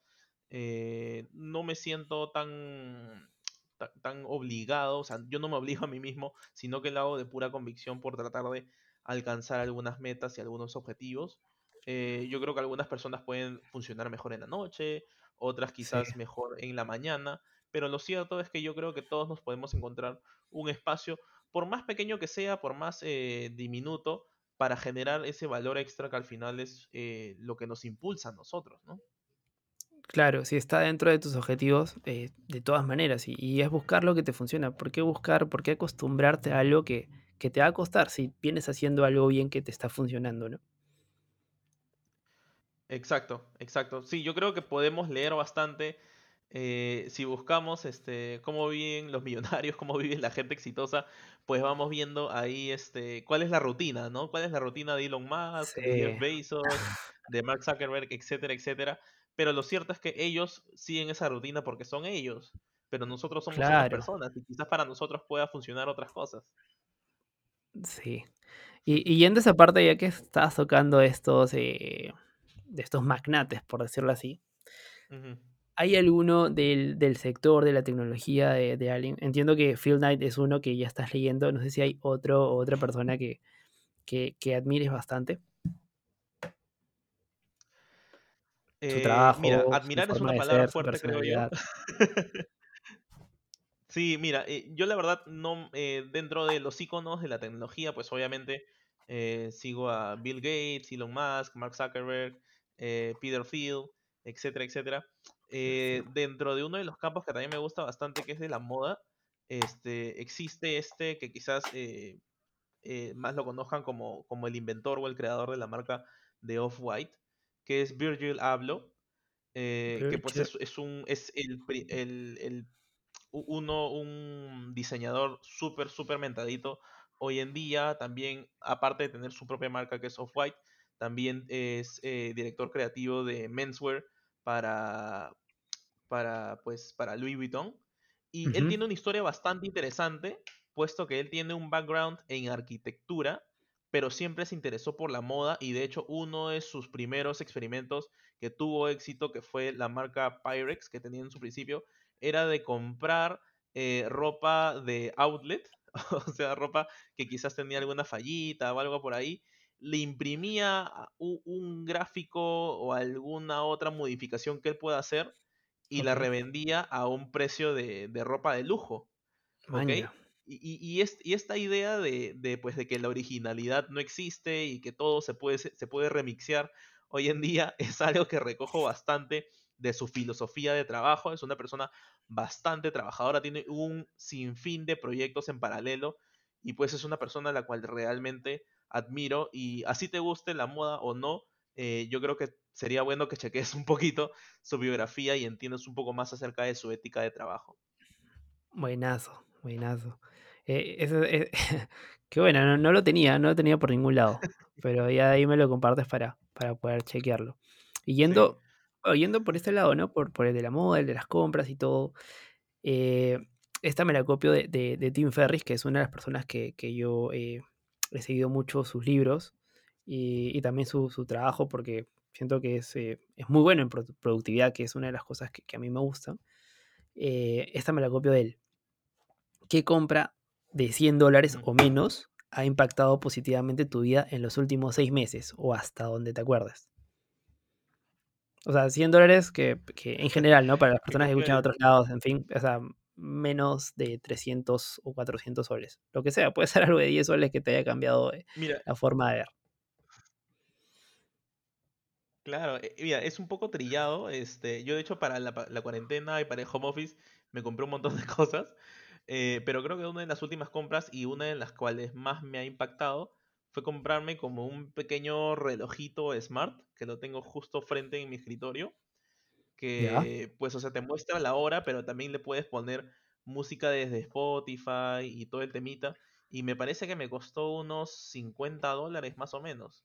[0.51, 3.29] eh, no me siento tan,
[3.77, 7.01] ta- tan obligado, o sea, yo no me obligo a mí mismo, sino que lo
[7.01, 8.69] hago de pura convicción por tratar de
[9.09, 11.41] alcanzar algunas metas y algunos objetivos.
[11.87, 15.05] Eh, yo creo que algunas personas pueden funcionar mejor en la noche,
[15.37, 17.41] otras Sí, quizás mejor en la mañana,
[17.71, 21.19] pero lo cierto es que yo creo que todos nos podemos encontrar un espacio,
[21.51, 24.27] por más pequeño que sea, por más eh, diminuto,
[24.59, 28.33] para generar ese valor extra que al final es eh, lo que nos impulsa a
[28.33, 29.01] nosotros, ¿no?
[30.07, 34.05] claro, si está dentro de tus objetivos, eh, de todas maneras, y, y es buscar
[34.05, 34.77] lo que te funciona.
[34.77, 37.09] ¿Por qué buscar, por qué acostumbrarte a algo que,
[37.39, 40.61] que te va a costar si vienes haciendo algo bien que te está funcionando, ¿no?
[42.89, 44.03] Exacto, exacto.
[44.03, 45.99] Sí, yo creo que podemos leer bastante
[46.51, 51.07] eh, si buscamos este, cómo viven los millonarios, cómo vive la gente exitosa,
[51.45, 54.31] pues vamos viendo ahí este, cuál es la rutina, ¿no?
[54.31, 56.63] ¿Cuál es la rutina de Elon Musk, de Jeff Bezos,
[57.29, 58.99] de Mark Zuckerberg, etcétera, etcétera?
[59.37, 62.53] Pero lo cierto es que ellos siguen esa rutina porque son ellos,
[62.89, 66.43] pero nosotros somos otras claro, personas y quizás para nosotros pueda funcionar otras cosas.
[67.85, 68.25] Sí.
[68.85, 72.15] Y, y yendo a esa parte, ya que estás tocando estos, eh,
[72.67, 74.41] de estos magnates, por decirlo así.
[75.75, 79.17] ¿hay alguno del, del sector de la tecnología de, de alguien?
[79.21, 82.55] Entiendo que Phil Knight es uno que ya estás leyendo, no sé si hay otro
[82.55, 83.41] otra persona que,
[84.05, 85.39] que, que admires bastante,
[88.81, 91.49] su Eh, mira, trabajo, su admirar es una palabra ser, fuerte, creo yo.
[93.99, 97.93] Sí, mira, eh, yo la verdad no, eh, dentro de los iconos de la tecnología,
[97.93, 98.65] pues obviamente
[99.09, 102.41] eh, sigo a Bill Gates, Elon Musk, Mark Zuckerberg,
[102.77, 103.87] Peter Thiel,
[104.23, 105.05] etcétera, etcétera.
[105.51, 108.61] Dentro de uno de los campos que también me gusta bastante, que es de la
[108.61, 109.03] moda,
[109.49, 111.65] este, existe este que quizás
[113.17, 116.05] más lo conozcan como, como el inventor o el creador de la marca
[116.41, 117.19] de Off-White,
[117.65, 118.95] que es Virgil Abloh,
[119.55, 122.69] que pues es, es un, es el,
[123.31, 126.81] uno, un diseñador súper, súper mentadito.
[127.19, 130.57] Hoy en día también, aparte de tener su propia marca que es Off-White,
[130.99, 134.05] también es eh, director creativo de menswear
[134.43, 135.33] para,
[136.09, 137.77] para, pues, para Louis Vuitton.
[138.31, 140.39] Y él tiene una historia bastante interesante,
[140.75, 143.43] puesto que él tiene un background en arquitectura,
[143.91, 148.11] pero siempre se interesó por la moda y de hecho uno de sus primeros experimentos
[148.39, 151.85] que tuvo éxito, que fue la marca Pyrex que tenía en su principio,
[152.21, 153.41] era de comprar
[153.75, 155.69] eh, ropa de outlet,
[156.11, 159.43] o sea, ropa que quizás tenía alguna fallita o algo por ahí,
[159.81, 162.41] le imprimía un, gráfico
[162.79, 165.37] o alguna otra modificación que él pueda hacer
[165.89, 169.09] y la revendía a un precio de, ropa de lujo.
[170.45, 175.21] Y, y, esta idea de, pues, de que la originalidad no existe y que todo
[175.21, 176.73] se puede, se puede remixear
[177.09, 179.47] hoy en día es algo que recojo bastante
[179.79, 181.33] de su filosofía de trabajo.
[181.33, 181.91] Es una persona
[182.27, 186.19] bastante trabajadora, tiene un sinfín de proyectos en paralelo
[186.63, 190.67] y pues es una persona a la cual realmente admiro y así te guste la
[190.67, 191.45] moda o no,
[191.77, 195.95] eh, yo creo que sería bueno que cheques un poquito su biografía y entiendas un
[195.95, 197.79] poco más acerca de su ética de trabajo.
[198.73, 200.19] Buenazo, buenazo.
[200.67, 201.51] Eh, eh,
[202.29, 204.41] qué bueno, no, lo tenía, no lo tenía por ningún lado,
[204.83, 207.57] pero ya ahí me lo compartes para, para poder chequearlo.
[208.05, 208.61] Y yendo,
[209.15, 210.13] yendo por este lado, ¿no?
[210.13, 212.13] Por, por el de la moda, el de las compras y todo.
[212.83, 216.75] esta me la copio de, de, Tim Ferris, que es una de las personas que,
[216.75, 217.63] que yo he
[218.21, 219.55] seguido mucho sus libros
[220.11, 224.85] y, también su, trabajo porque siento que es, eh, es, muy bueno en productividad, que
[224.85, 226.37] es una de las cosas que, a mí me gusta.
[227.15, 228.59] Eh, esta me la copio de él.
[229.69, 230.35] ¿Qué compra
[230.73, 235.53] de 100 dólares o menos ha impactado positivamente tu vida en los últimos seis meses
[235.59, 236.89] o hasta donde te acuerdas?
[238.69, 240.77] O sea, 100 dólares que, en general, ¿no?
[240.77, 242.81] Para las personas que escuchan a otros lados, en fin, o sea,
[243.17, 245.99] menos de 300 o 400 soles.
[246.13, 248.45] Lo que sea, puede ser algo de 10 soles que te haya cambiado eh,
[248.85, 249.49] la forma de ver.
[252.43, 254.29] Claro, eh, mira, es un poco trillado.
[254.29, 257.17] Este, yo de hecho para la, cuarentena y para el home office
[257.53, 258.75] me compré un montón de cosas.
[259.29, 262.43] Eh, pero creo que una de las últimas compras y una de las cuales más
[262.43, 263.35] me ha impactado
[263.71, 268.95] fue comprarme como un pequeño relojito smart que lo tengo justo frente en mi escritorio
[269.79, 273.11] que pues, o sea, te muestra la hora, pero también le puedes poner
[273.45, 276.15] música desde Spotify y todo el temita.
[276.51, 280.05] Y me parece que me costó unos 50 dólares más o menos.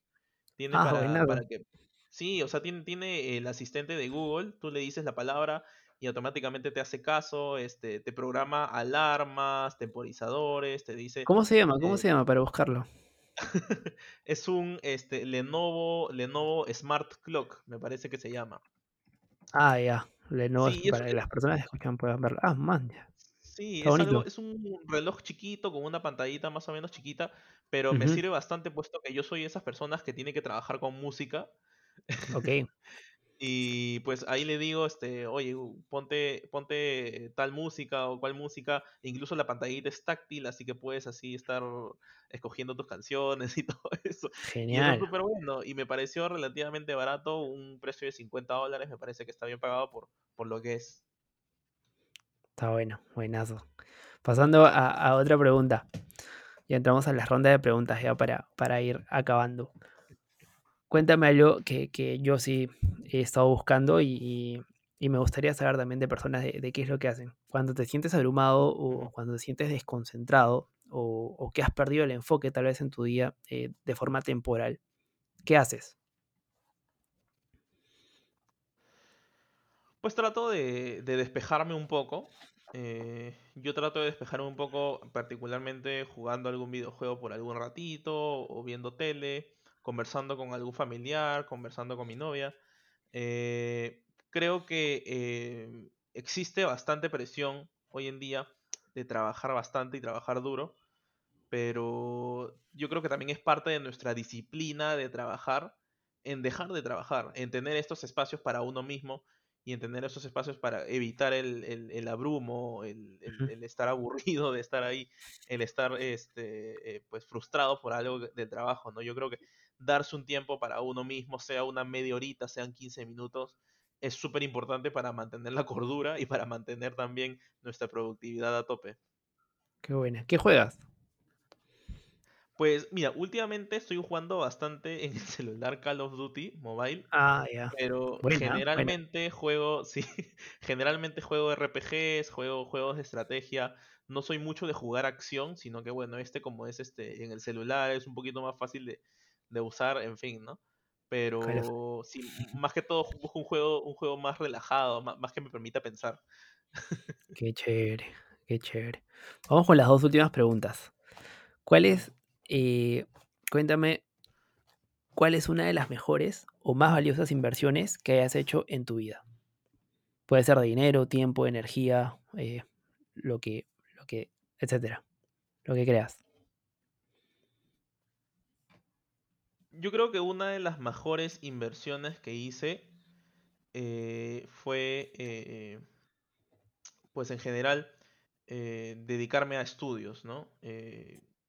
[0.56, 1.66] Tiene ah, para, que...
[2.10, 5.64] Sí, o sea, tiene, tiene el asistente de Google, tú le dices la palabra
[6.00, 11.24] y automáticamente te hace caso, este, te programa alarmas, temporizadores, te dice...
[11.24, 11.80] ¿Cómo se llama?
[11.82, 12.86] ¿Cómo se eh llama para buscarlo?
[14.26, 18.62] Es un este, Lenovo, Lenovo Smart Clock, me parece que se llama.
[19.52, 20.08] Ah, ya.
[20.30, 22.40] Lenovo para que las personas que escuchan puedan verlo.
[22.42, 23.10] Ah, man, ya.
[23.42, 23.84] Sí,
[24.26, 27.32] es, un reloj chiquito con una pantallita más o menos chiquita,
[27.70, 31.00] pero me sirve bastante puesto que yo soy esas personas que tiene que trabajar con
[31.00, 31.52] música.
[32.34, 32.48] Ok.
[33.38, 35.56] Y pues ahí le digo, este, oye,
[35.90, 41.08] ponte, ponte tal música o cual música, incluso la pantallita es táctil, así que puedes
[41.08, 41.64] así estar
[42.30, 44.30] escogiendo tus canciones y todo eso.
[44.52, 44.98] Genial.
[44.98, 49.26] Y súper bueno, y me pareció relativamente barato, un precio de 50 dólares, me parece
[49.26, 51.04] que está bien pagado por, por lo que es.
[52.50, 53.66] Está bueno, buenazo.
[54.22, 55.88] Pasando a, otra pregunta.
[56.70, 59.74] Ya entramos a la ronda de preguntas ya para, para ir acabando.
[60.94, 62.70] Cuéntame algo que, yo sí
[63.06, 64.64] he estado buscando y,
[65.00, 67.34] me gustaría saber también de personas de, qué es lo que hacen.
[67.48, 72.52] Cuando te sientes abrumado o cuando te sientes desconcentrado o, que has perdido el enfoque
[72.52, 74.82] tal vez en tu día eh, de forma temporal,
[75.46, 75.98] ¿qué haces?
[80.00, 82.30] Pues trato de, despejarme un poco.
[82.74, 88.14] Eh, yo trato de despejarme un poco, particularmente jugando algún videojuego por algún ratito
[88.48, 89.54] o viendo tele
[89.84, 92.56] conversando con algún familiar, conversando con mi novia.
[93.12, 98.48] Eh, creo que eh, existe bastante presión hoy en día
[98.96, 100.74] de trabajar bastante y trabajar duro,
[101.50, 105.76] pero yo creo que también es parte de nuestra disciplina de trabajar
[106.24, 109.26] en dejar de trabajar, en tener estos espacios para uno mismo
[109.66, 114.60] y en tener esos espacios para evitar el, el, abrumo, el, el, estar aburrido de
[114.60, 115.10] estar ahí,
[115.48, 119.02] el estar este, eh, pues frustrado por algo de trabajo, ¿no?
[119.02, 119.40] Yo creo que
[119.78, 123.56] darse un tiempo para uno mismo, sea una media horita, sean 15 minutos,
[124.02, 128.98] es súper importante para mantener la cordura y para mantener también nuestra productividad a tope.
[129.82, 130.26] Qué buena.
[130.26, 130.78] ¿Qué juegas?
[132.56, 135.20] Pues mira, últimamente estoy jugando bastante en el
[135.60, 137.06] celular Call of Duty Mobile.
[137.12, 137.72] Ah, ya.
[137.78, 140.06] Pero generalmente juego, sí,
[140.62, 143.76] generalmente juego RPGs, juego juegos de estrategia.
[144.08, 147.40] No soy mucho de jugar acción, sino que bueno, este como es este en el
[147.40, 149.02] celular es un poquito más fácil de,
[149.54, 150.60] de usar, en fin, ¿no?
[151.10, 151.42] Pero
[152.04, 152.22] sí,
[152.56, 156.20] más que todo busco un juego, un juego más relajado, más, que me permita pensar.
[157.36, 158.06] Qué chévere,
[158.48, 159.04] qué chévere.
[159.50, 160.92] Vamos con las dos últimas preguntas.
[161.64, 162.12] ¿Cuál es,
[162.50, 163.06] eh,
[163.52, 164.04] cuéntame,
[165.14, 168.96] cuál es una de las mejores o más valiosas inversiones que hayas hecho en tu
[168.96, 169.24] vida?
[170.26, 172.64] Puede ser de dinero, tiempo, energía, eh,
[173.14, 175.04] lo que, lo que, etcétera,
[175.64, 176.24] lo que creas.
[179.76, 182.84] Yo creo que una de las mejores inversiones que hice
[183.74, 185.80] eh, fue, eh,
[187.12, 187.92] pues en general,
[188.46, 190.48] eh, dedicarme a estudios, ¿no?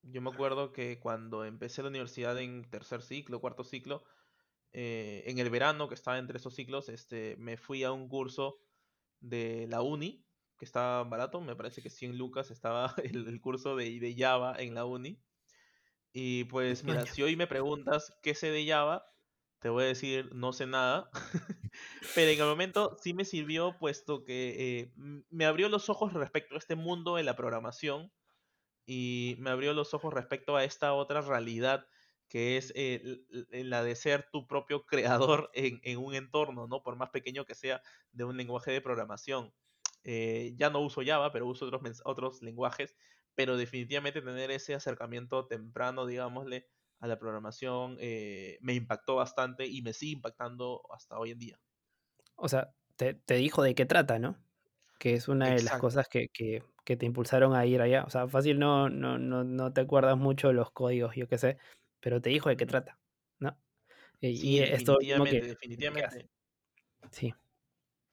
[0.02, 4.04] Yo me acuerdo que cuando empecé la universidad en tercer ciclo, cuarto ciclo,
[4.72, 8.58] en el verano que estaba entre esos ciclos, este, me fui a un curso
[9.20, 10.24] de la uni,
[10.58, 14.74] que estaba barato, me parece que 100 lucas estaba el, el curso de Java en
[14.74, 15.20] la uni.
[16.14, 19.04] Y pues mira, si hoy me preguntas qué sé de Java,
[19.58, 21.10] te voy a decir no sé nada,
[22.14, 24.92] pero en el momento sí me sirvió puesto que eh,
[25.30, 28.12] me abrió los ojos respecto a este mundo de la programación
[28.86, 31.86] y me abrió los ojos respecto a esta otra realidad
[32.28, 36.82] que es eh, l- la de ser tu propio creador en, en un entorno, ¿no?
[36.82, 39.54] Por más pequeño que sea de un lenguaje de programación.
[40.04, 42.94] Eh, ya no uso Java, pero uso otros, otros lenguajes,
[43.34, 46.66] pero definitivamente tener ese acercamiento temprano, digámosle,
[47.00, 51.60] a la programación eh, me impactó bastante y me sigue impactando hasta hoy en día.
[52.36, 54.36] O sea, te, te dijo de qué trata, ¿no?
[54.98, 58.04] Que es una de las cosas que, que, que te impulsaron a ir allá.
[58.04, 61.38] O sea, fácil no, no, no, no te acuerdas mucho de los códigos, yo qué
[61.38, 61.58] sé,
[62.00, 62.98] pero te dijo de qué trata,
[63.38, 63.56] ¿no?
[64.20, 66.30] Y, Sí, y es todo lo mismo que, definitivamente, que definitivamente.
[67.10, 67.34] Sí,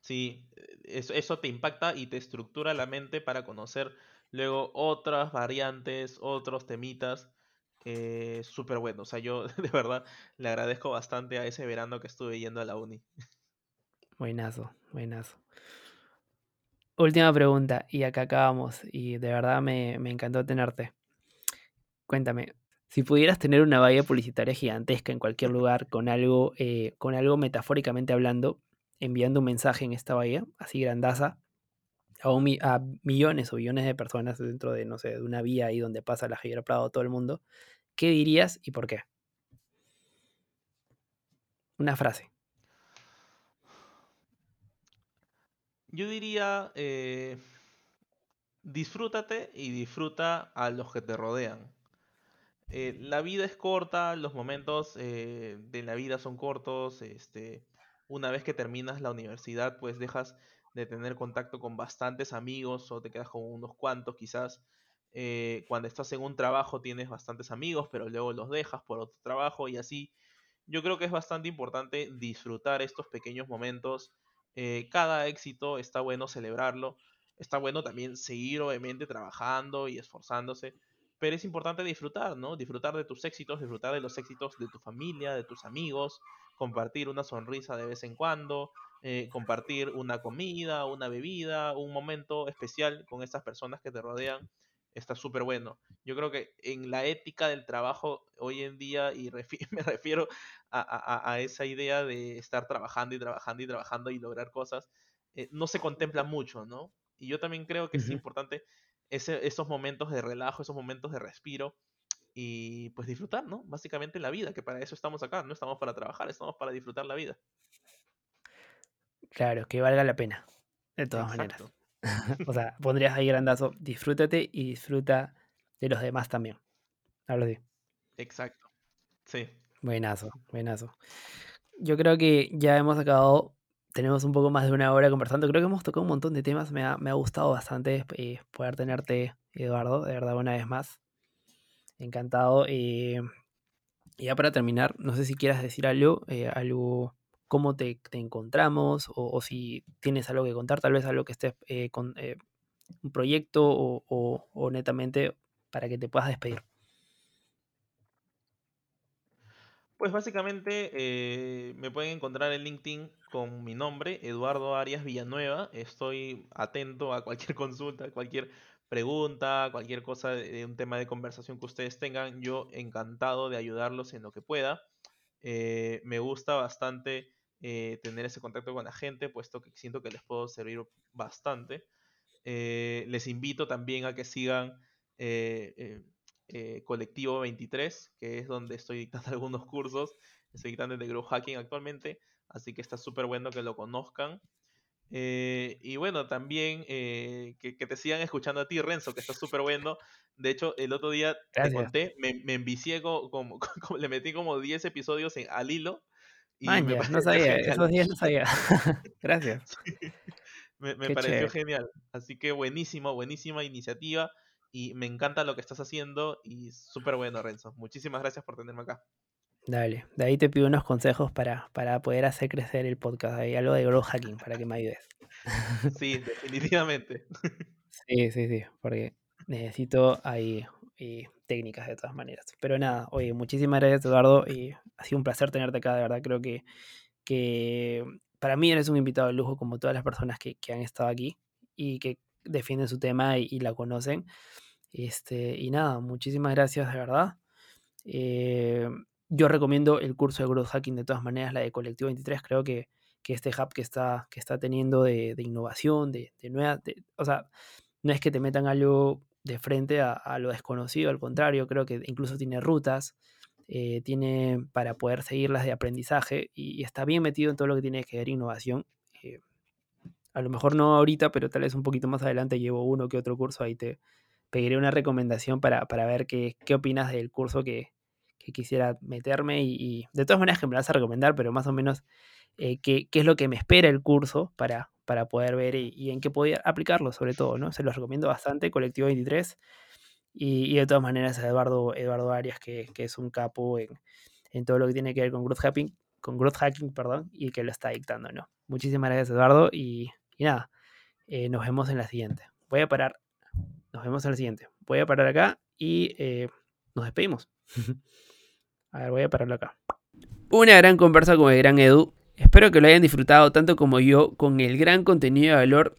[0.01, 0.43] Sí,
[0.83, 3.95] eso, eso te impacta y te estructura la mente para conocer
[4.31, 7.29] luego otras variantes, otros temitas.
[7.83, 9.03] Eh, súper bueno.
[9.03, 10.03] O sea, yo de verdad
[10.37, 13.01] le agradezco bastante a ese verano que estuve yendo a la uni.
[14.17, 15.37] buenazo, buenazo.
[16.97, 20.93] Última pregunta, y acá acabamos, y de verdad me, me encantó tenerte.
[22.05, 22.53] Cuéntame,
[22.91, 27.37] si pudieras tener una valla publicitaria gigantesca en cualquier lugar con algo, eh, con algo
[27.37, 28.59] metafóricamente hablando,
[28.99, 31.39] enviando un mensaje en esta bahía, así grandaza,
[32.23, 36.01] a, millones o billones de personas dentro de, no sé, de una vía ahí donde
[36.01, 37.41] pasa la Javier Prado, todo el mundo,
[37.95, 39.03] ¿qué dirías y por qué?
[41.77, 42.31] Una frase.
[45.87, 47.37] Yo diría, eh,
[48.63, 51.73] disfrútate y disfruta a los que te rodean.
[52.69, 57.65] eh, la vida es corta, los momentos eh, de la vida son cortos, este,
[58.07, 60.35] una vez que terminas la universidad, pues dejas
[60.73, 64.63] de tener contacto con bastantes amigos o te quedas con unos cuantos quizás.
[65.13, 69.17] Eh, cuando estás en un trabajo tienes bastantes amigos, pero luego los dejas por otro
[69.23, 70.11] trabajo y así.
[70.67, 74.13] Yo creo que es bastante importante disfrutar estos pequeños momentos.
[74.55, 76.95] Eh, cada éxito está bueno celebrarlo.
[77.37, 80.75] Está bueno también seguir obviamente trabajando y esforzándose
[81.21, 82.55] pero es importante disfrutar, ¿no?
[82.55, 86.19] Disfrutar de tus éxitos, disfrutar de los éxitos de tu familia, de tus amigos,
[86.57, 92.47] compartir una sonrisa de vez en cuando, eh, compartir una comida, una bebida, un momento
[92.47, 94.49] especial con estas personas que te rodean,
[94.93, 95.79] está súper bueno.
[96.03, 100.27] Yo creo que en la ética del trabajo hoy en día, y refi- me refiero
[100.69, 104.89] a, a- a esa idea de estar trabajando y trabajando y trabajando y lograr cosas,
[105.35, 106.93] eh, no se contempla mucho, ¿no?
[107.17, 108.11] Y yo también creo que es Ujú.
[108.11, 108.63] importante
[109.09, 111.77] ese, esos momentos de relajo, esos momentos de respiro
[112.33, 113.63] y pues disfrutar, ¿no?
[113.65, 117.05] Básicamente la vida, que para eso estamos acá, no estamos para trabajar, estamos para disfrutar
[117.05, 117.39] la vida.
[119.31, 120.45] Claro, que valga la pena,
[120.97, 121.61] de todas maneras.
[122.47, 125.35] O sea, pondrías ahí grandazo, disfrútate y disfruta
[125.79, 126.57] de los demás también.
[127.27, 127.59] Hablo así.
[128.17, 128.67] exacto.
[129.25, 129.47] Sí.
[129.81, 130.95] Buenazo, buenazo.
[131.79, 133.55] Yo creo que ya hemos acabado,
[133.93, 135.47] tenemos un poco más de una hora conversando.
[135.47, 136.71] Creo que hemos tocado un montón de temas.
[136.71, 140.99] Me ha, me ha gustado bastante eh, poder tenerte, Eduardo, de verdad, una vez más.
[141.99, 142.65] Encantado.
[142.67, 143.21] eh,
[144.17, 147.15] y ya para terminar, no sé si quieras decir algo, eh, algo,
[147.51, 151.53] cómo te, te encontramos, o, si tienes algo que contar, tal vez algo que estés
[151.67, 152.37] eh, con eh,
[153.03, 154.05] un proyecto o,
[154.53, 155.37] o- netamente
[155.69, 156.63] para que te puedas despedir.
[159.97, 165.69] Pues básicamente eh, me pueden encontrar en LinkedIn con mi nombre, Eduardo Arias Villanueva.
[165.73, 168.49] Estoy atento a cualquier consulta, cualquier
[168.87, 172.41] pregunta, cualquier cosa de, un tema de conversación que ustedes tengan.
[172.41, 174.81] Yo encantado de ayudarlos en lo que pueda.
[175.43, 180.23] Me gusta bastante eh, tener ese contacto con la gente, puesto que siento que les
[180.23, 180.81] puedo servir
[181.13, 181.85] bastante.
[182.45, 184.79] Eh, les invito también a que sigan
[186.47, 190.15] eh, Colectivo 23, que es donde estoy dictando algunos cursos.
[190.53, 192.19] Estoy dictando de Growth Hacking actualmente,
[192.49, 194.41] así que está súper bueno que lo conozcan.
[195.11, 199.33] Eh, y bueno, también eh, que, que te sigan escuchando a ti, Renzo, que está
[199.33, 199.97] súper bueno.
[200.37, 204.33] De hecho, el otro día te conté, me, me envicié co- como, como- le metí
[204.33, 206.03] como 10 episodios en, al hilo
[206.61, 207.71] Man, ya, no sabía, genial.
[207.71, 208.45] esos días no sabía.
[209.21, 209.77] Gracias.
[209.85, 210.11] Sí.
[210.79, 211.89] me, pareció genial.
[212.11, 214.31] Así que buenísimo, buenísima iniciativa
[214.71, 217.73] y me encanta lo que estás haciendo y súper bueno, Renzo.
[217.77, 219.03] Muchísimas gracias por tenerme acá.
[219.67, 223.39] Dale, de ahí te pido unos consejos para, para poder hacer crecer el podcast.
[223.39, 225.07] Hay algo de growth hacking para que me ayudes.
[225.97, 227.25] Sí, definitivamente.
[228.07, 229.15] Sí, sí, sí, porque
[229.47, 230.65] necesito ahí
[231.47, 232.45] técnicas de todas maneras.
[232.59, 236.21] Pero nada, oye, muchísimas gracias Eduardo y ha sido un placer tenerte acá, de verdad.
[236.21, 236.63] Creo que,
[237.23, 238.05] que
[238.39, 241.09] para mí eres un invitado de lujo como todas las personas que, que han estado
[241.09, 241.37] aquí
[241.75, 244.25] y que defienden su tema y, la conocen.
[244.91, 247.37] Este, y nada, muchísimas gracias de verdad.
[248.05, 248.89] Eh,
[249.29, 252.41] yo recomiendo el curso de Growth Hacking de todas maneras, la de Colectivo 23.
[252.41, 252.89] Creo que,
[253.23, 256.81] que este hub que está, que está teniendo de, de innovación, de, de nueva,
[257.15, 257.45] o sea,
[258.03, 262.01] no es que te metan algo de frente a, lo desconocido, al contrario, creo que
[262.05, 263.15] incluso tiene rutas,
[263.67, 267.81] eh, tiene para poder seguirlas de aprendizaje y, está bien metido en todo lo que
[267.81, 268.85] tiene que ver innovación.
[269.23, 269.39] Eh,
[270.33, 273.17] a lo mejor no ahorita, pero tal vez un poquito más adelante llevo uno que
[273.17, 273.99] otro curso, ahí te
[274.49, 277.91] pediré una recomendación para, para ver qué, qué, opinas del curso que,
[278.43, 281.73] que quisiera meterme y, de todas maneras que me vas a recomendar, pero más o
[281.73, 282.03] menos
[282.57, 286.11] eh, qué, qué, es lo que me espera el curso para, para poder ver y,
[286.11, 287.71] en qué podía aplicarlo sobre todo, ¿no?
[287.71, 289.57] Se los recomiendo bastante, Colectivo 23.
[290.33, 293.89] Y, de todas maneras a Eduardo, Eduardo Arias, que, que es un capo en,
[294.51, 297.51] en, todo lo que tiene que ver con growth hacking, con growth hacking, perdón, y
[297.51, 298.49] que lo está dictando, ¿no?
[298.67, 300.69] Muchísimas gracias, Eduardo, y, y nada,
[301.27, 302.43] eh, nos vemos en la siguiente.
[302.69, 303.19] Voy a parar,
[303.93, 304.67] nos vemos en la siguiente.
[304.81, 306.49] Voy a parar acá y eh,
[306.95, 307.49] nos despedimos.
[308.91, 309.75] a ver, voy a pararlo acá.
[310.49, 312.13] Una gran conversa con el gran Edu.
[312.35, 315.95] Espero que lo hayan disfrutado tanto como yo con el gran contenido de valor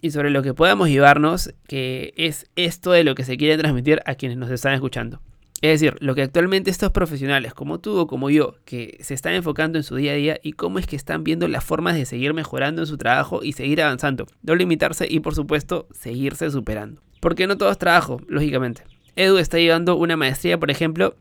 [0.00, 4.00] y sobre lo que podamos llevarnos, que es esto de lo que se quiere transmitir
[4.04, 5.20] a quienes nos están escuchando.
[5.60, 9.34] Es decir, lo que actualmente estos profesionales como tú o como yo, que se están
[9.34, 12.04] enfocando en su día a día y cómo es que están viendo las formas de
[12.04, 17.02] seguir mejorando en su trabajo y seguir avanzando, no limitarse y por supuesto seguirse superando.
[17.20, 18.82] Porque no todo es trabajo, lógicamente.
[19.16, 21.16] Edu está llevando una maestría, por ejemplo,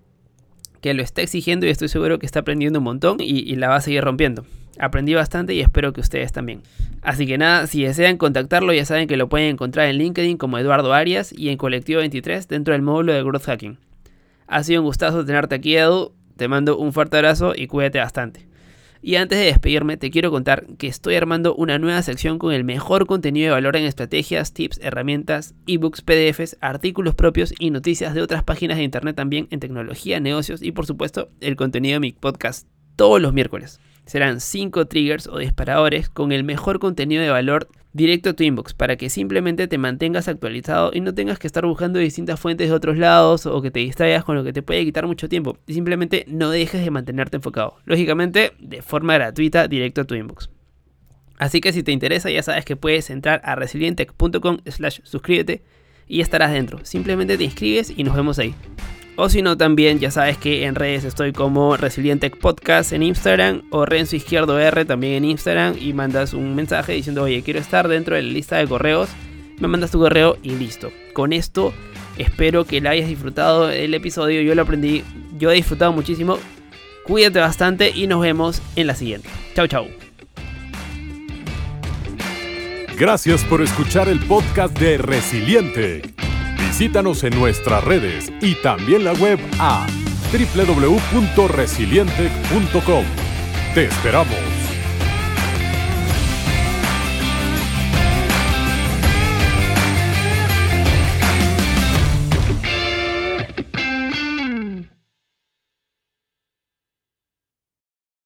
[0.82, 3.78] que lo está exigiendo y estoy seguro que está aprendiendo un montón y, la va
[3.78, 4.46] a seguir rompiendo.
[4.80, 6.62] Aprendí bastante y espero que ustedes también.
[7.02, 10.58] Así que nada, si desean contactarlo ya saben que lo pueden encontrar en LinkedIn como
[10.58, 13.78] Eduardo Arias y en Colectivo 23 dentro del módulo de Growth Hacking.
[14.48, 18.48] Ha sido un gustazo tenerte aquí Edu, te mando un fuerte abrazo y cuídate bastante.
[19.02, 22.64] Y antes de despedirme, te quiero contar que estoy armando una nueva sección con el
[22.64, 28.22] mejor contenido de valor en estrategias, tips, herramientas, ebooks, PDFs, artículos propios y noticias de
[28.22, 32.12] otras páginas de internet también en tecnología, negocios y por supuesto el contenido de mi
[32.12, 33.80] podcast todos los miércoles.
[34.06, 37.68] Serán 5 triggers o disparadores con el mejor contenido de valor
[37.98, 41.66] directo a tu inbox para que simplemente te mantengas actualizado y no tengas que estar
[41.66, 44.86] buscando distintas fuentes de otros lados o que te distraigas con lo que te puede
[44.86, 45.58] quitar mucho tiempo.
[45.66, 47.78] Y simplemente no dejes de mantenerte enfocado.
[47.86, 50.50] Lógicamente, de forma gratuita, directo a tu inbox.
[51.40, 55.64] Así que si te interesa, ya sabes que puedes entrar a resilientech.com slash suscríbete
[56.08, 56.80] y estarás dentro.
[56.86, 58.54] Simplemente te inscribes y nos vemos ahí.
[59.20, 63.64] O si no, también ya sabes que en redes estoy como Resilientech Podcast en Instagram
[63.72, 67.88] o Renzo Izquierdo R también en Instagram y mandas un mensaje diciendo, oye, quiero estar
[67.88, 69.10] dentro de la lista de correos.
[69.60, 70.92] Me mandas tu correo y listo.
[71.14, 71.74] Con esto
[72.20, 74.44] espero que la hayas disfrutado el episodio.
[74.44, 75.04] Yo lo aprendí,
[75.40, 76.38] yo he disfrutado muchísimo.
[77.04, 79.30] Cuídate bastante y nos vemos en la siguiente.
[79.56, 79.88] Chau, chau.
[83.00, 86.04] Gracias por escuchar el podcast de Resiliente.
[86.68, 89.88] Visítanos en nuestras redes y también la web a
[90.32, 93.06] www.resiliente.com.
[93.74, 94.57] Te esperamos.